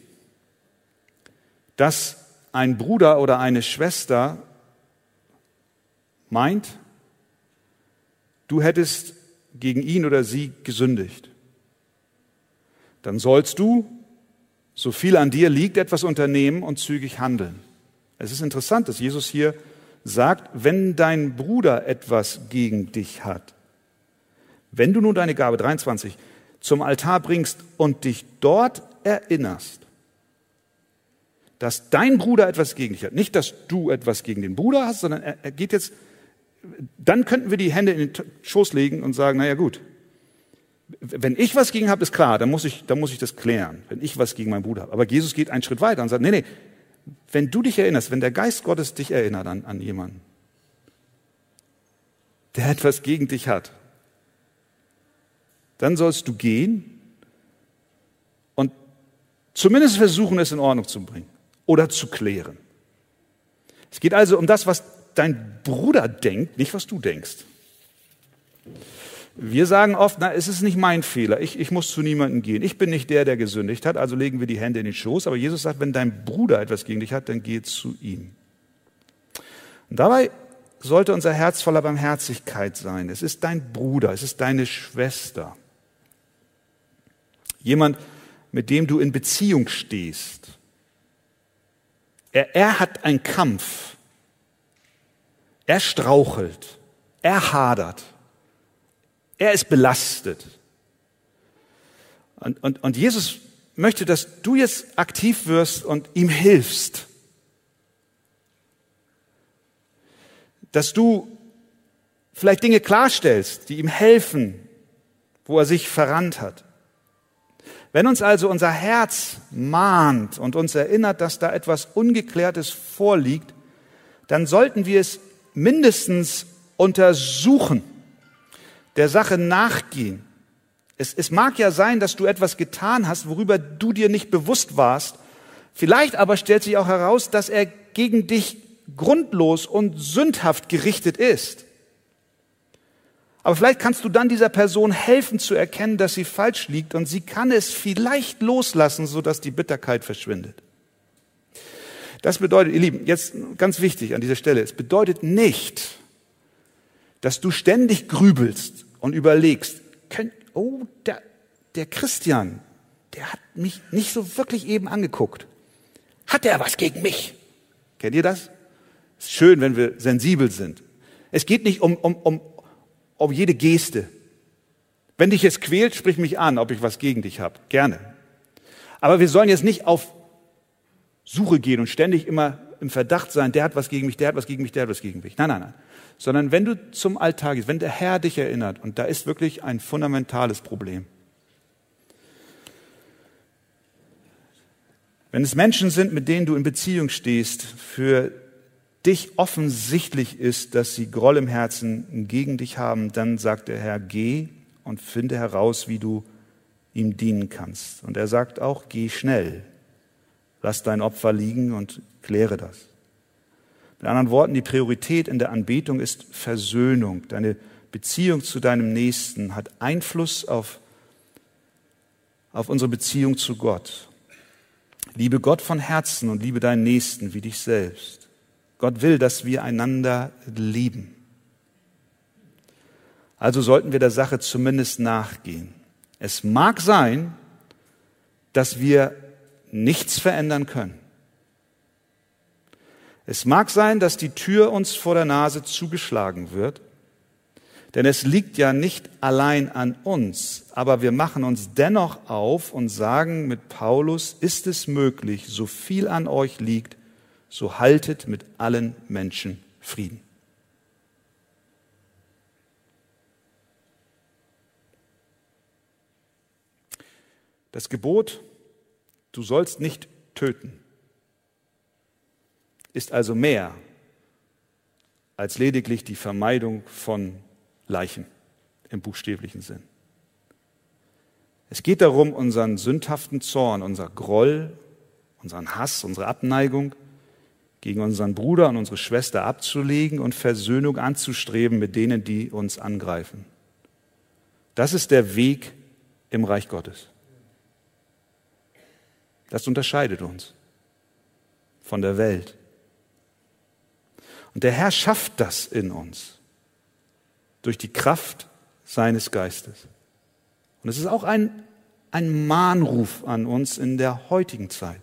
dass 1.77 2.25
ein 2.51 2.77
Bruder 2.77 3.21
oder 3.21 3.39
eine 3.39 3.61
Schwester 3.61 4.43
meint, 6.29 6.77
du 8.49 8.61
hättest 8.61 9.13
gegen 9.57 9.81
ihn 9.81 10.03
oder 10.03 10.25
sie 10.25 10.51
gesündigt. 10.65 11.29
Dann 13.01 13.17
sollst 13.17 13.59
du, 13.59 13.87
so 14.75 14.91
viel 14.91 15.15
an 15.15 15.31
dir 15.31 15.49
liegt, 15.49 15.77
etwas 15.77 16.03
unternehmen 16.03 16.63
und 16.63 16.79
zügig 16.79 17.17
handeln. 17.17 17.61
Es 18.19 18.33
ist 18.33 18.41
interessant, 18.41 18.89
dass 18.89 18.99
Jesus 18.99 19.25
hier 19.25 19.53
sagt, 20.03 20.49
wenn 20.53 20.97
dein 20.97 21.37
Bruder 21.37 21.87
etwas 21.87 22.49
gegen 22.49 22.91
dich 22.91 23.23
hat, 23.23 23.53
wenn 24.73 24.91
du 24.91 24.99
nun 24.99 25.15
deine 25.15 25.33
Gabe 25.33 25.55
23 25.55 26.17
zum 26.59 26.81
Altar 26.81 27.19
bringst 27.19 27.59
und 27.77 28.03
dich 28.03 28.25
dort 28.39 28.81
erinnerst, 29.03 29.81
dass 31.59 31.89
dein 31.89 32.17
Bruder 32.17 32.47
etwas 32.47 32.75
gegen 32.75 32.93
dich 32.93 33.03
hat. 33.03 33.13
Nicht, 33.13 33.35
dass 33.35 33.53
du 33.67 33.89
etwas 33.89 34.23
gegen 34.23 34.41
den 34.41 34.55
Bruder 34.55 34.85
hast, 34.85 35.01
sondern 35.01 35.23
er, 35.23 35.51
geht 35.51 35.73
jetzt, 35.73 35.93
dann 36.97 37.25
könnten 37.25 37.49
wir 37.49 37.57
die 37.57 37.71
Hände 37.71 37.93
in 37.93 38.13
den 38.13 38.25
Schoß 38.43 38.73
legen 38.73 39.03
und 39.03 39.13
sagen, 39.13 39.39
naja 39.39 39.55
gut, 39.55 39.81
wenn 40.99 41.35
ich 41.37 41.55
was 41.55 41.71
gegen 41.71 41.89
habe, 41.89 42.03
ist 42.03 42.13
klar, 42.13 42.37
dann 42.37 42.49
muss 42.49 42.63
ich, 42.63 42.85
dann 42.85 42.99
muss 42.99 43.11
ich 43.11 43.17
das 43.17 43.35
klären, 43.35 43.83
wenn 43.89 44.01
ich 44.01 44.17
was 44.17 44.35
gegen 44.35 44.51
meinen 44.51 44.63
Bruder 44.63 44.83
habe. 44.83 44.93
Aber 44.93 45.05
Jesus 45.05 45.33
geht 45.33 45.49
einen 45.49 45.63
Schritt 45.63 45.81
weiter 45.81 46.01
und 46.01 46.09
sagt, 46.09 46.21
nee, 46.21 46.31
nee, 46.31 46.43
wenn 47.31 47.51
du 47.51 47.61
dich 47.61 47.77
erinnerst, 47.79 48.11
wenn 48.11 48.19
der 48.19 48.31
Geist 48.31 48.63
Gottes 48.63 48.93
dich 48.93 49.11
erinnert 49.11 49.47
an, 49.47 49.65
an 49.65 49.81
jemanden, 49.81 50.21
der 52.55 52.69
etwas 52.69 53.03
gegen 53.03 53.27
dich 53.27 53.47
hat, 53.47 53.71
dann 55.77 55.97
sollst 55.97 56.27
du 56.27 56.33
gehen 56.33 56.99
und 58.55 58.71
zumindest 59.53 59.97
versuchen, 59.97 60.39
es 60.39 60.51
in 60.51 60.59
Ordnung 60.59 60.87
zu 60.87 61.01
bringen 61.01 61.29
oder 61.65 61.89
zu 61.89 62.07
klären. 62.07 62.57
Es 63.91 63.99
geht 63.99 64.13
also 64.13 64.37
um 64.37 64.47
das, 64.47 64.67
was 64.67 64.83
dein 65.15 65.59
Bruder 65.63 66.07
denkt, 66.07 66.57
nicht 66.57 66.73
was 66.73 66.87
du 66.87 66.99
denkst. 66.99 67.37
Wir 69.39 69.67
sagen 69.67 69.95
oft, 69.95 70.17
na, 70.19 70.33
es 70.33 70.47
ist 70.47 70.63
nicht 70.63 70.77
mein 70.77 71.03
Fehler, 71.03 71.39
ich, 71.41 71.59
ich 71.59 71.69
muss 71.69 71.91
zu 71.91 72.01
niemandem 72.01 72.41
gehen, 72.41 72.63
ich 72.63 72.79
bin 72.79 72.89
nicht 72.89 73.11
der, 73.11 73.23
der 73.23 73.37
gesündigt 73.37 73.85
hat, 73.85 73.95
also 73.95 74.15
legen 74.15 74.39
wir 74.39 74.47
die 74.47 74.59
Hände 74.59 74.79
in 74.79 74.85
den 74.85 74.95
Schoß. 74.95 75.27
Aber 75.27 75.35
Jesus 75.35 75.61
sagt, 75.61 75.79
wenn 75.79 75.93
dein 75.93 76.25
Bruder 76.25 76.59
etwas 76.59 76.85
gegen 76.85 77.01
dich 77.01 77.13
hat, 77.13 77.29
dann 77.29 77.43
geh 77.43 77.61
zu 77.61 77.95
ihm. 78.01 78.31
Und 79.89 79.99
dabei 79.99 80.31
sollte 80.79 81.13
unser 81.13 81.33
Herz 81.33 81.61
voller 81.61 81.81
Barmherzigkeit 81.81 82.77
sein. 82.77 83.09
Es 83.09 83.21
ist 83.21 83.43
dein 83.43 83.71
Bruder, 83.73 84.11
es 84.11 84.23
ist 84.23 84.41
deine 84.41 84.65
Schwester. 84.65 85.55
Jemand, 87.59 87.97
mit 88.51 88.69
dem 88.69 88.87
du 88.87 88.99
in 88.99 89.11
Beziehung 89.11 89.67
stehst. 89.67 90.47
Er, 92.31 92.55
er 92.55 92.79
hat 92.79 93.03
einen 93.03 93.23
Kampf. 93.23 93.97
Er 95.65 95.79
strauchelt. 95.79 96.77
Er 97.21 97.51
hadert. 97.51 98.03
Er 99.37 99.53
ist 99.53 99.69
belastet. 99.69 100.45
Und, 102.37 102.63
und, 102.63 102.83
und 102.83 102.97
Jesus 102.97 103.39
möchte, 103.75 104.05
dass 104.05 104.41
du 104.41 104.55
jetzt 104.55 104.97
aktiv 104.97 105.47
wirst 105.47 105.83
und 105.83 106.09
ihm 106.13 106.29
hilfst. 106.29 107.07
Dass 110.71 110.93
du 110.93 111.37
vielleicht 112.33 112.63
Dinge 112.63 112.79
klarstellst, 112.79 113.69
die 113.69 113.79
ihm 113.79 113.87
helfen, 113.87 114.67
wo 115.45 115.59
er 115.59 115.65
sich 115.65 115.89
verrannt 115.89 116.41
hat. 116.41 116.63
Wenn 117.93 118.07
uns 118.07 118.21
also 118.21 118.49
unser 118.49 118.71
Herz 118.71 119.37
mahnt 119.51 120.39
und 120.39 120.55
uns 120.55 120.75
erinnert, 120.75 121.21
dass 121.21 121.39
da 121.39 121.51
etwas 121.53 121.85
Ungeklärtes 121.93 122.69
vorliegt, 122.69 123.53
dann 124.27 124.45
sollten 124.45 124.85
wir 124.85 124.99
es 124.99 125.19
mindestens 125.53 126.45
untersuchen, 126.75 127.81
der 128.95 129.09
Sache 129.09 129.37
nachgehen. 129.37 130.23
Es, 130.97 131.13
es 131.13 131.31
mag 131.31 131.59
ja 131.59 131.71
sein, 131.71 131.99
dass 131.99 132.15
du 132.15 132.25
etwas 132.25 132.57
getan 132.57 133.07
hast, 133.07 133.27
worüber 133.27 133.57
du 133.57 133.93
dir 133.93 134.09
nicht 134.09 134.31
bewusst 134.31 134.77
warst. 134.77 135.15
Vielleicht 135.73 136.15
aber 136.15 136.37
stellt 136.37 136.63
sich 136.63 136.77
auch 136.77 136.87
heraus, 136.87 137.29
dass 137.29 137.49
er 137.49 137.65
gegen 137.65 138.27
dich 138.27 138.57
grundlos 138.95 139.65
und 139.65 139.99
sündhaft 139.99 140.69
gerichtet 140.69 141.17
ist. 141.17 141.65
Aber 143.43 143.55
vielleicht 143.55 143.79
kannst 143.79 144.03
du 144.03 144.09
dann 144.09 144.29
dieser 144.29 144.49
Person 144.49 144.91
helfen 144.91 145.39
zu 145.39 145.55
erkennen, 145.55 145.97
dass 145.97 146.13
sie 146.13 146.25
falsch 146.25 146.67
liegt 146.67 146.95
und 146.95 147.05
sie 147.05 147.21
kann 147.21 147.51
es 147.51 147.71
vielleicht 147.71 148.41
loslassen, 148.41 149.07
sodass 149.07 149.39
die 149.39 149.51
Bitterkeit 149.51 150.03
verschwindet. 150.03 150.61
Das 152.21 152.39
bedeutet, 152.39 152.73
ihr 152.73 152.79
Lieben, 152.79 153.05
jetzt 153.05 153.33
ganz 153.57 153.79
wichtig 153.79 154.15
an 154.15 154.21
dieser 154.21 154.35
Stelle, 154.35 154.61
es 154.61 154.73
bedeutet 154.73 155.23
nicht, 155.23 155.97
dass 157.21 157.39
du 157.39 157.51
ständig 157.51 158.07
grübelst 158.07 158.85
und 158.99 159.13
überlegst, 159.13 159.81
oh, 160.53 160.81
der, 161.05 161.21
der 161.75 161.85
Christian, 161.85 162.59
der 163.13 163.31
hat 163.31 163.39
mich 163.55 163.81
nicht 163.91 164.13
so 164.13 164.37
wirklich 164.37 164.67
eben 164.67 164.87
angeguckt. 164.87 165.47
Hat 166.25 166.45
er 166.45 166.59
was 166.59 166.77
gegen 166.77 167.01
mich? 167.01 167.33
Kennt 167.99 168.15
ihr 168.15 168.23
das? 168.23 168.49
Es 169.19 169.25
ist 169.25 169.31
schön, 169.31 169.61
wenn 169.61 169.75
wir 169.75 169.93
sensibel 169.97 170.51
sind. 170.51 170.83
Es 171.31 171.45
geht 171.45 171.63
nicht 171.63 171.81
um, 171.81 171.95
um, 171.95 172.15
um, 172.15 172.41
um 173.17 173.31
jede 173.31 173.53
Geste. 173.53 174.07
Wenn 175.17 175.31
dich 175.31 175.43
es 175.43 175.59
quält, 175.59 175.95
sprich 175.95 176.17
mich 176.17 176.39
an, 176.39 176.57
ob 176.57 176.71
ich 176.71 176.81
was 176.81 176.99
gegen 176.99 177.21
dich 177.21 177.39
habe. 177.39 177.59
Gerne. 177.69 177.99
Aber 179.01 179.19
wir 179.19 179.27
sollen 179.27 179.49
jetzt 179.49 179.63
nicht 179.63 179.85
auf 179.85 180.13
Suche 181.23 181.59
gehen 181.59 181.79
und 181.79 181.87
ständig 181.87 182.27
immer 182.27 182.59
im 182.79 182.89
Verdacht 182.89 183.31
sein, 183.31 183.51
der 183.51 183.63
hat 183.63 183.75
was 183.75 183.89
gegen 183.89 184.05
mich, 184.05 184.17
der 184.17 184.29
hat 184.29 184.35
was 184.35 184.45
gegen 184.45 184.61
mich, 184.61 184.71
der 184.71 184.83
hat 184.83 184.89
was 184.89 185.01
gegen 185.01 185.21
mich. 185.21 185.37
Nein, 185.37 185.49
nein, 185.49 185.61
nein. 185.61 185.73
Sondern 186.19 186.51
wenn 186.51 186.65
du 186.65 186.91
zum 186.91 187.17
Alltag 187.17 187.55
gehst, 187.55 187.67
wenn 187.67 187.79
der 187.79 187.89
Herr 187.89 188.19
dich 188.19 188.37
erinnert, 188.37 188.81
und 188.81 188.97
da 188.99 189.03
ist 189.03 189.25
wirklich 189.25 189.63
ein 189.63 189.79
fundamentales 189.79 190.61
Problem. 190.61 191.05
Wenn 195.31 195.43
es 195.43 195.55
Menschen 195.55 195.89
sind, 195.89 196.13
mit 196.13 196.27
denen 196.27 196.45
du 196.45 196.55
in 196.55 196.63
Beziehung 196.63 197.09
stehst, 197.09 197.63
für 197.63 198.31
dich 199.07 199.31
offensichtlich 199.37 200.39
ist, 200.39 200.75
dass 200.75 200.93
sie 200.93 201.09
Groll 201.09 201.37
im 201.37 201.47
Herzen 201.47 202.27
gegen 202.27 202.57
dich 202.57 202.77
haben, 202.77 203.13
dann 203.13 203.37
sagt 203.37 203.69
der 203.69 203.79
Herr, 203.79 203.99
geh 203.99 204.49
und 204.83 205.01
finde 205.01 205.37
heraus, 205.37 205.87
wie 205.87 205.97
du 205.97 206.25
ihm 206.93 207.15
dienen 207.15 207.47
kannst. 207.47 208.03
Und 208.03 208.17
er 208.17 208.27
sagt 208.27 208.59
auch, 208.59 208.89
geh 208.89 209.07
schnell, 209.07 209.63
lass 210.61 210.83
dein 210.83 210.99
Opfer 211.01 211.31
liegen 211.31 211.71
und 211.71 212.01
kläre 212.21 212.57
das. 212.57 212.77
Mit 213.99 214.09
anderen 214.09 214.29
Worten, 214.29 214.53
die 214.53 214.61
Priorität 214.61 215.29
in 215.29 215.39
der 215.39 215.51
Anbetung 215.51 216.01
ist 216.01 216.25
Versöhnung. 216.31 217.27
Deine 217.29 217.55
Beziehung 217.93 218.43
zu 218.43 218.59
deinem 218.59 218.91
Nächsten 218.91 219.55
hat 219.55 219.71
Einfluss 219.79 220.45
auf, 220.45 220.79
auf 222.51 222.67
unsere 222.67 222.89
Beziehung 222.89 223.37
zu 223.37 223.55
Gott. 223.55 224.09
Liebe 225.15 225.39
Gott 225.39 225.61
von 225.61 225.79
Herzen 225.79 226.29
und 226.29 226.43
liebe 226.43 226.59
deinen 226.59 226.83
Nächsten 226.83 227.33
wie 227.33 227.41
dich 227.41 227.57
selbst. 227.57 228.26
Gott 228.77 229.01
will, 229.01 229.17
dass 229.17 229.45
wir 229.45 229.63
einander 229.63 230.31
lieben. 230.55 231.15
Also 233.37 233.61
sollten 233.61 233.91
wir 233.91 233.99
der 233.99 234.11
Sache 234.11 234.39
zumindest 234.39 234.99
nachgehen. 234.99 235.73
Es 236.19 236.43
mag 236.43 236.81
sein, 236.81 237.33
dass 238.53 238.79
wir 238.79 239.15
nichts 239.71 240.19
verändern 240.19 240.65
können. 240.65 240.97
Es 243.25 243.45
mag 243.45 243.69
sein, 243.69 243.99
dass 243.99 244.17
die 244.17 244.29
Tür 244.29 244.71
uns 244.71 244.95
vor 244.95 245.13
der 245.13 245.25
Nase 245.25 245.63
zugeschlagen 245.63 246.51
wird, 246.51 246.81
denn 247.93 248.05
es 248.05 248.23
liegt 248.23 248.57
ja 248.57 248.73
nicht 248.73 249.09
allein 249.21 249.69
an 249.69 249.95
uns, 250.03 250.65
aber 250.71 251.01
wir 251.01 251.11
machen 251.11 251.43
uns 251.43 251.73
dennoch 251.73 252.29
auf 252.29 252.73
und 252.73 252.89
sagen 252.89 253.47
mit 253.47 253.69
Paulus, 253.69 254.35
ist 254.39 254.65
es 254.67 254.87
möglich, 254.87 255.45
so 255.47 255.65
viel 255.65 256.07
an 256.07 256.27
euch 256.27 256.59
liegt, 256.59 256.96
so 257.49 257.79
haltet 257.79 258.27
mit 258.27 258.45
allen 258.57 258.95
Menschen 259.07 259.63
Frieden. 259.79 260.21
Das 267.71 267.89
Gebot, 267.89 268.43
du 269.31 269.43
sollst 269.43 269.79
nicht 269.79 270.07
töten, 270.35 270.73
ist 272.93 273.11
also 273.11 273.35
mehr 273.35 273.75
als 275.35 275.59
lediglich 275.59 276.03
die 276.03 276.15
Vermeidung 276.15 276.83
von 276.87 277.37
Leichen 277.87 278.25
im 278.89 279.01
buchstäblichen 279.01 279.61
Sinn. 279.61 279.83
Es 281.69 281.83
geht 281.83 282.01
darum, 282.01 282.33
unseren 282.33 282.77
sündhaften 282.77 283.41
Zorn, 283.41 283.83
unser 283.83 284.09
Groll, 284.09 284.75
unseren 285.43 285.75
Hass, 285.75 286.03
unsere 286.03 286.25
Abneigung 286.25 286.95
gegen 287.81 288.01
unseren 288.01 288.33
Bruder 288.33 288.69
und 288.69 288.77
unsere 288.77 288.97
Schwester 288.97 289.43
abzulegen 289.43 290.19
und 290.19 290.33
Versöhnung 290.33 290.97
anzustreben 290.97 291.79
mit 291.79 291.95
denen, 291.95 292.23
die 292.23 292.49
uns 292.49 292.79
angreifen. 292.79 293.45
Das 294.75 294.93
ist 294.93 295.11
der 295.11 295.35
Weg 295.35 295.73
im 296.29 296.43
Reich 296.43 296.67
Gottes. 296.69 297.07
Das 299.49 299.67
unterscheidet 299.67 300.21
uns 300.21 300.53
von 301.81 302.01
der 302.01 302.17
Welt. 302.17 302.55
Und 304.53 304.63
der 304.63 304.71
Herr 304.71 304.91
schafft 304.91 305.33
das 305.37 305.67
in 305.67 305.91
uns 305.91 306.39
durch 307.61 307.77
die 307.77 307.91
Kraft 307.91 308.47
seines 308.83 309.31
Geistes. 309.31 309.87
Und 310.83 310.89
es 310.89 310.97
ist 310.97 311.05
auch 311.05 311.23
ein, 311.23 311.63
ein 312.11 312.47
Mahnruf 312.47 313.23
an 313.25 313.45
uns 313.45 313.77
in 313.77 313.97
der 313.97 314.29
heutigen 314.29 314.69
Zeit 314.69 315.01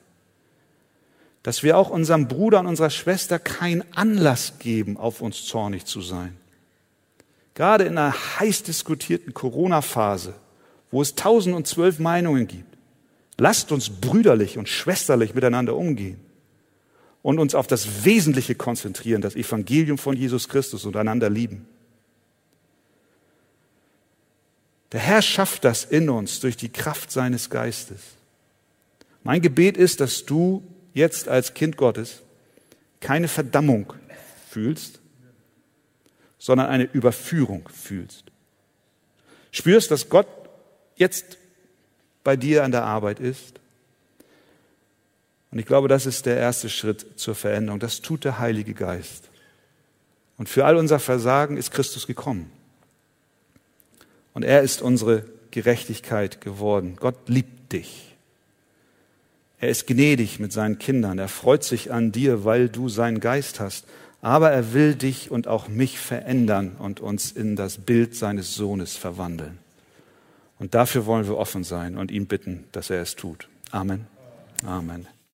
dass 1.44 1.62
wir 1.62 1.76
auch 1.76 1.90
unserem 1.90 2.26
Bruder 2.26 2.58
und 2.60 2.66
unserer 2.66 2.90
Schwester 2.90 3.38
keinen 3.38 3.84
Anlass 3.94 4.54
geben, 4.58 4.96
auf 4.96 5.20
uns 5.20 5.44
zornig 5.44 5.84
zu 5.84 6.00
sein. 6.00 6.36
Gerade 7.52 7.84
in 7.84 7.98
einer 7.98 8.14
heiß 8.40 8.64
diskutierten 8.64 9.34
Corona-Phase, 9.34 10.34
wo 10.90 11.02
es 11.02 11.14
tausend 11.14 11.54
und 11.54 11.66
zwölf 11.66 11.98
Meinungen 11.98 12.46
gibt, 12.46 12.78
lasst 13.36 13.72
uns 13.72 13.90
brüderlich 13.90 14.56
und 14.56 14.70
schwesterlich 14.70 15.34
miteinander 15.34 15.76
umgehen 15.76 16.18
und 17.22 17.38
uns 17.38 17.54
auf 17.54 17.66
das 17.66 18.06
Wesentliche 18.06 18.54
konzentrieren, 18.54 19.20
das 19.20 19.36
Evangelium 19.36 19.98
von 19.98 20.16
Jesus 20.16 20.48
Christus 20.48 20.86
und 20.86 20.96
einander 20.96 21.28
lieben. 21.28 21.68
Der 24.92 25.00
Herr 25.00 25.20
schafft 25.20 25.64
das 25.64 25.84
in 25.84 26.08
uns 26.08 26.40
durch 26.40 26.56
die 26.56 26.70
Kraft 26.70 27.10
seines 27.10 27.50
Geistes. 27.50 28.00
Mein 29.24 29.42
Gebet 29.42 29.76
ist, 29.76 30.00
dass 30.00 30.24
du 30.24 30.62
jetzt 30.94 31.28
als 31.28 31.52
Kind 31.52 31.76
Gottes 31.76 32.22
keine 33.00 33.28
Verdammung 33.28 33.92
fühlst, 34.48 35.00
sondern 36.38 36.68
eine 36.68 36.84
Überführung 36.84 37.68
fühlst. 37.68 38.24
Spürst, 39.50 39.90
dass 39.90 40.08
Gott 40.08 40.26
jetzt 40.96 41.38
bei 42.22 42.36
dir 42.36 42.64
an 42.64 42.70
der 42.70 42.84
Arbeit 42.84 43.20
ist. 43.20 43.60
Und 45.50 45.58
ich 45.58 45.66
glaube, 45.66 45.88
das 45.88 46.06
ist 46.06 46.26
der 46.26 46.36
erste 46.36 46.68
Schritt 46.68 47.18
zur 47.20 47.34
Veränderung. 47.34 47.78
Das 47.78 48.00
tut 48.00 48.24
der 48.24 48.38
Heilige 48.38 48.74
Geist. 48.74 49.28
Und 50.36 50.48
für 50.48 50.64
all 50.64 50.76
unser 50.76 50.98
Versagen 50.98 51.56
ist 51.56 51.70
Christus 51.70 52.06
gekommen. 52.06 52.50
Und 54.32 54.42
er 54.42 54.62
ist 54.62 54.82
unsere 54.82 55.24
Gerechtigkeit 55.52 56.40
geworden. 56.40 56.96
Gott 56.96 57.28
liebt 57.28 57.72
dich. 57.72 58.13
Er 59.60 59.68
ist 59.68 59.86
gnädig 59.86 60.40
mit 60.40 60.52
seinen 60.52 60.78
Kindern. 60.78 61.18
Er 61.18 61.28
freut 61.28 61.64
sich 61.64 61.92
an 61.92 62.12
dir, 62.12 62.44
weil 62.44 62.68
du 62.68 62.88
seinen 62.88 63.20
Geist 63.20 63.60
hast. 63.60 63.86
Aber 64.20 64.50
er 64.50 64.72
will 64.72 64.94
dich 64.94 65.30
und 65.30 65.48
auch 65.48 65.68
mich 65.68 65.98
verändern 65.98 66.76
und 66.78 67.00
uns 67.00 67.30
in 67.30 67.56
das 67.56 67.78
Bild 67.78 68.14
seines 68.14 68.54
Sohnes 68.54 68.96
verwandeln. 68.96 69.58
Und 70.58 70.74
dafür 70.74 71.06
wollen 71.06 71.26
wir 71.26 71.36
offen 71.36 71.64
sein 71.64 71.96
und 71.98 72.10
ihn 72.10 72.26
bitten, 72.26 72.64
dass 72.72 72.90
er 72.90 73.02
es 73.02 73.16
tut. 73.16 73.48
Amen. 73.70 74.06
Amen. 74.64 75.06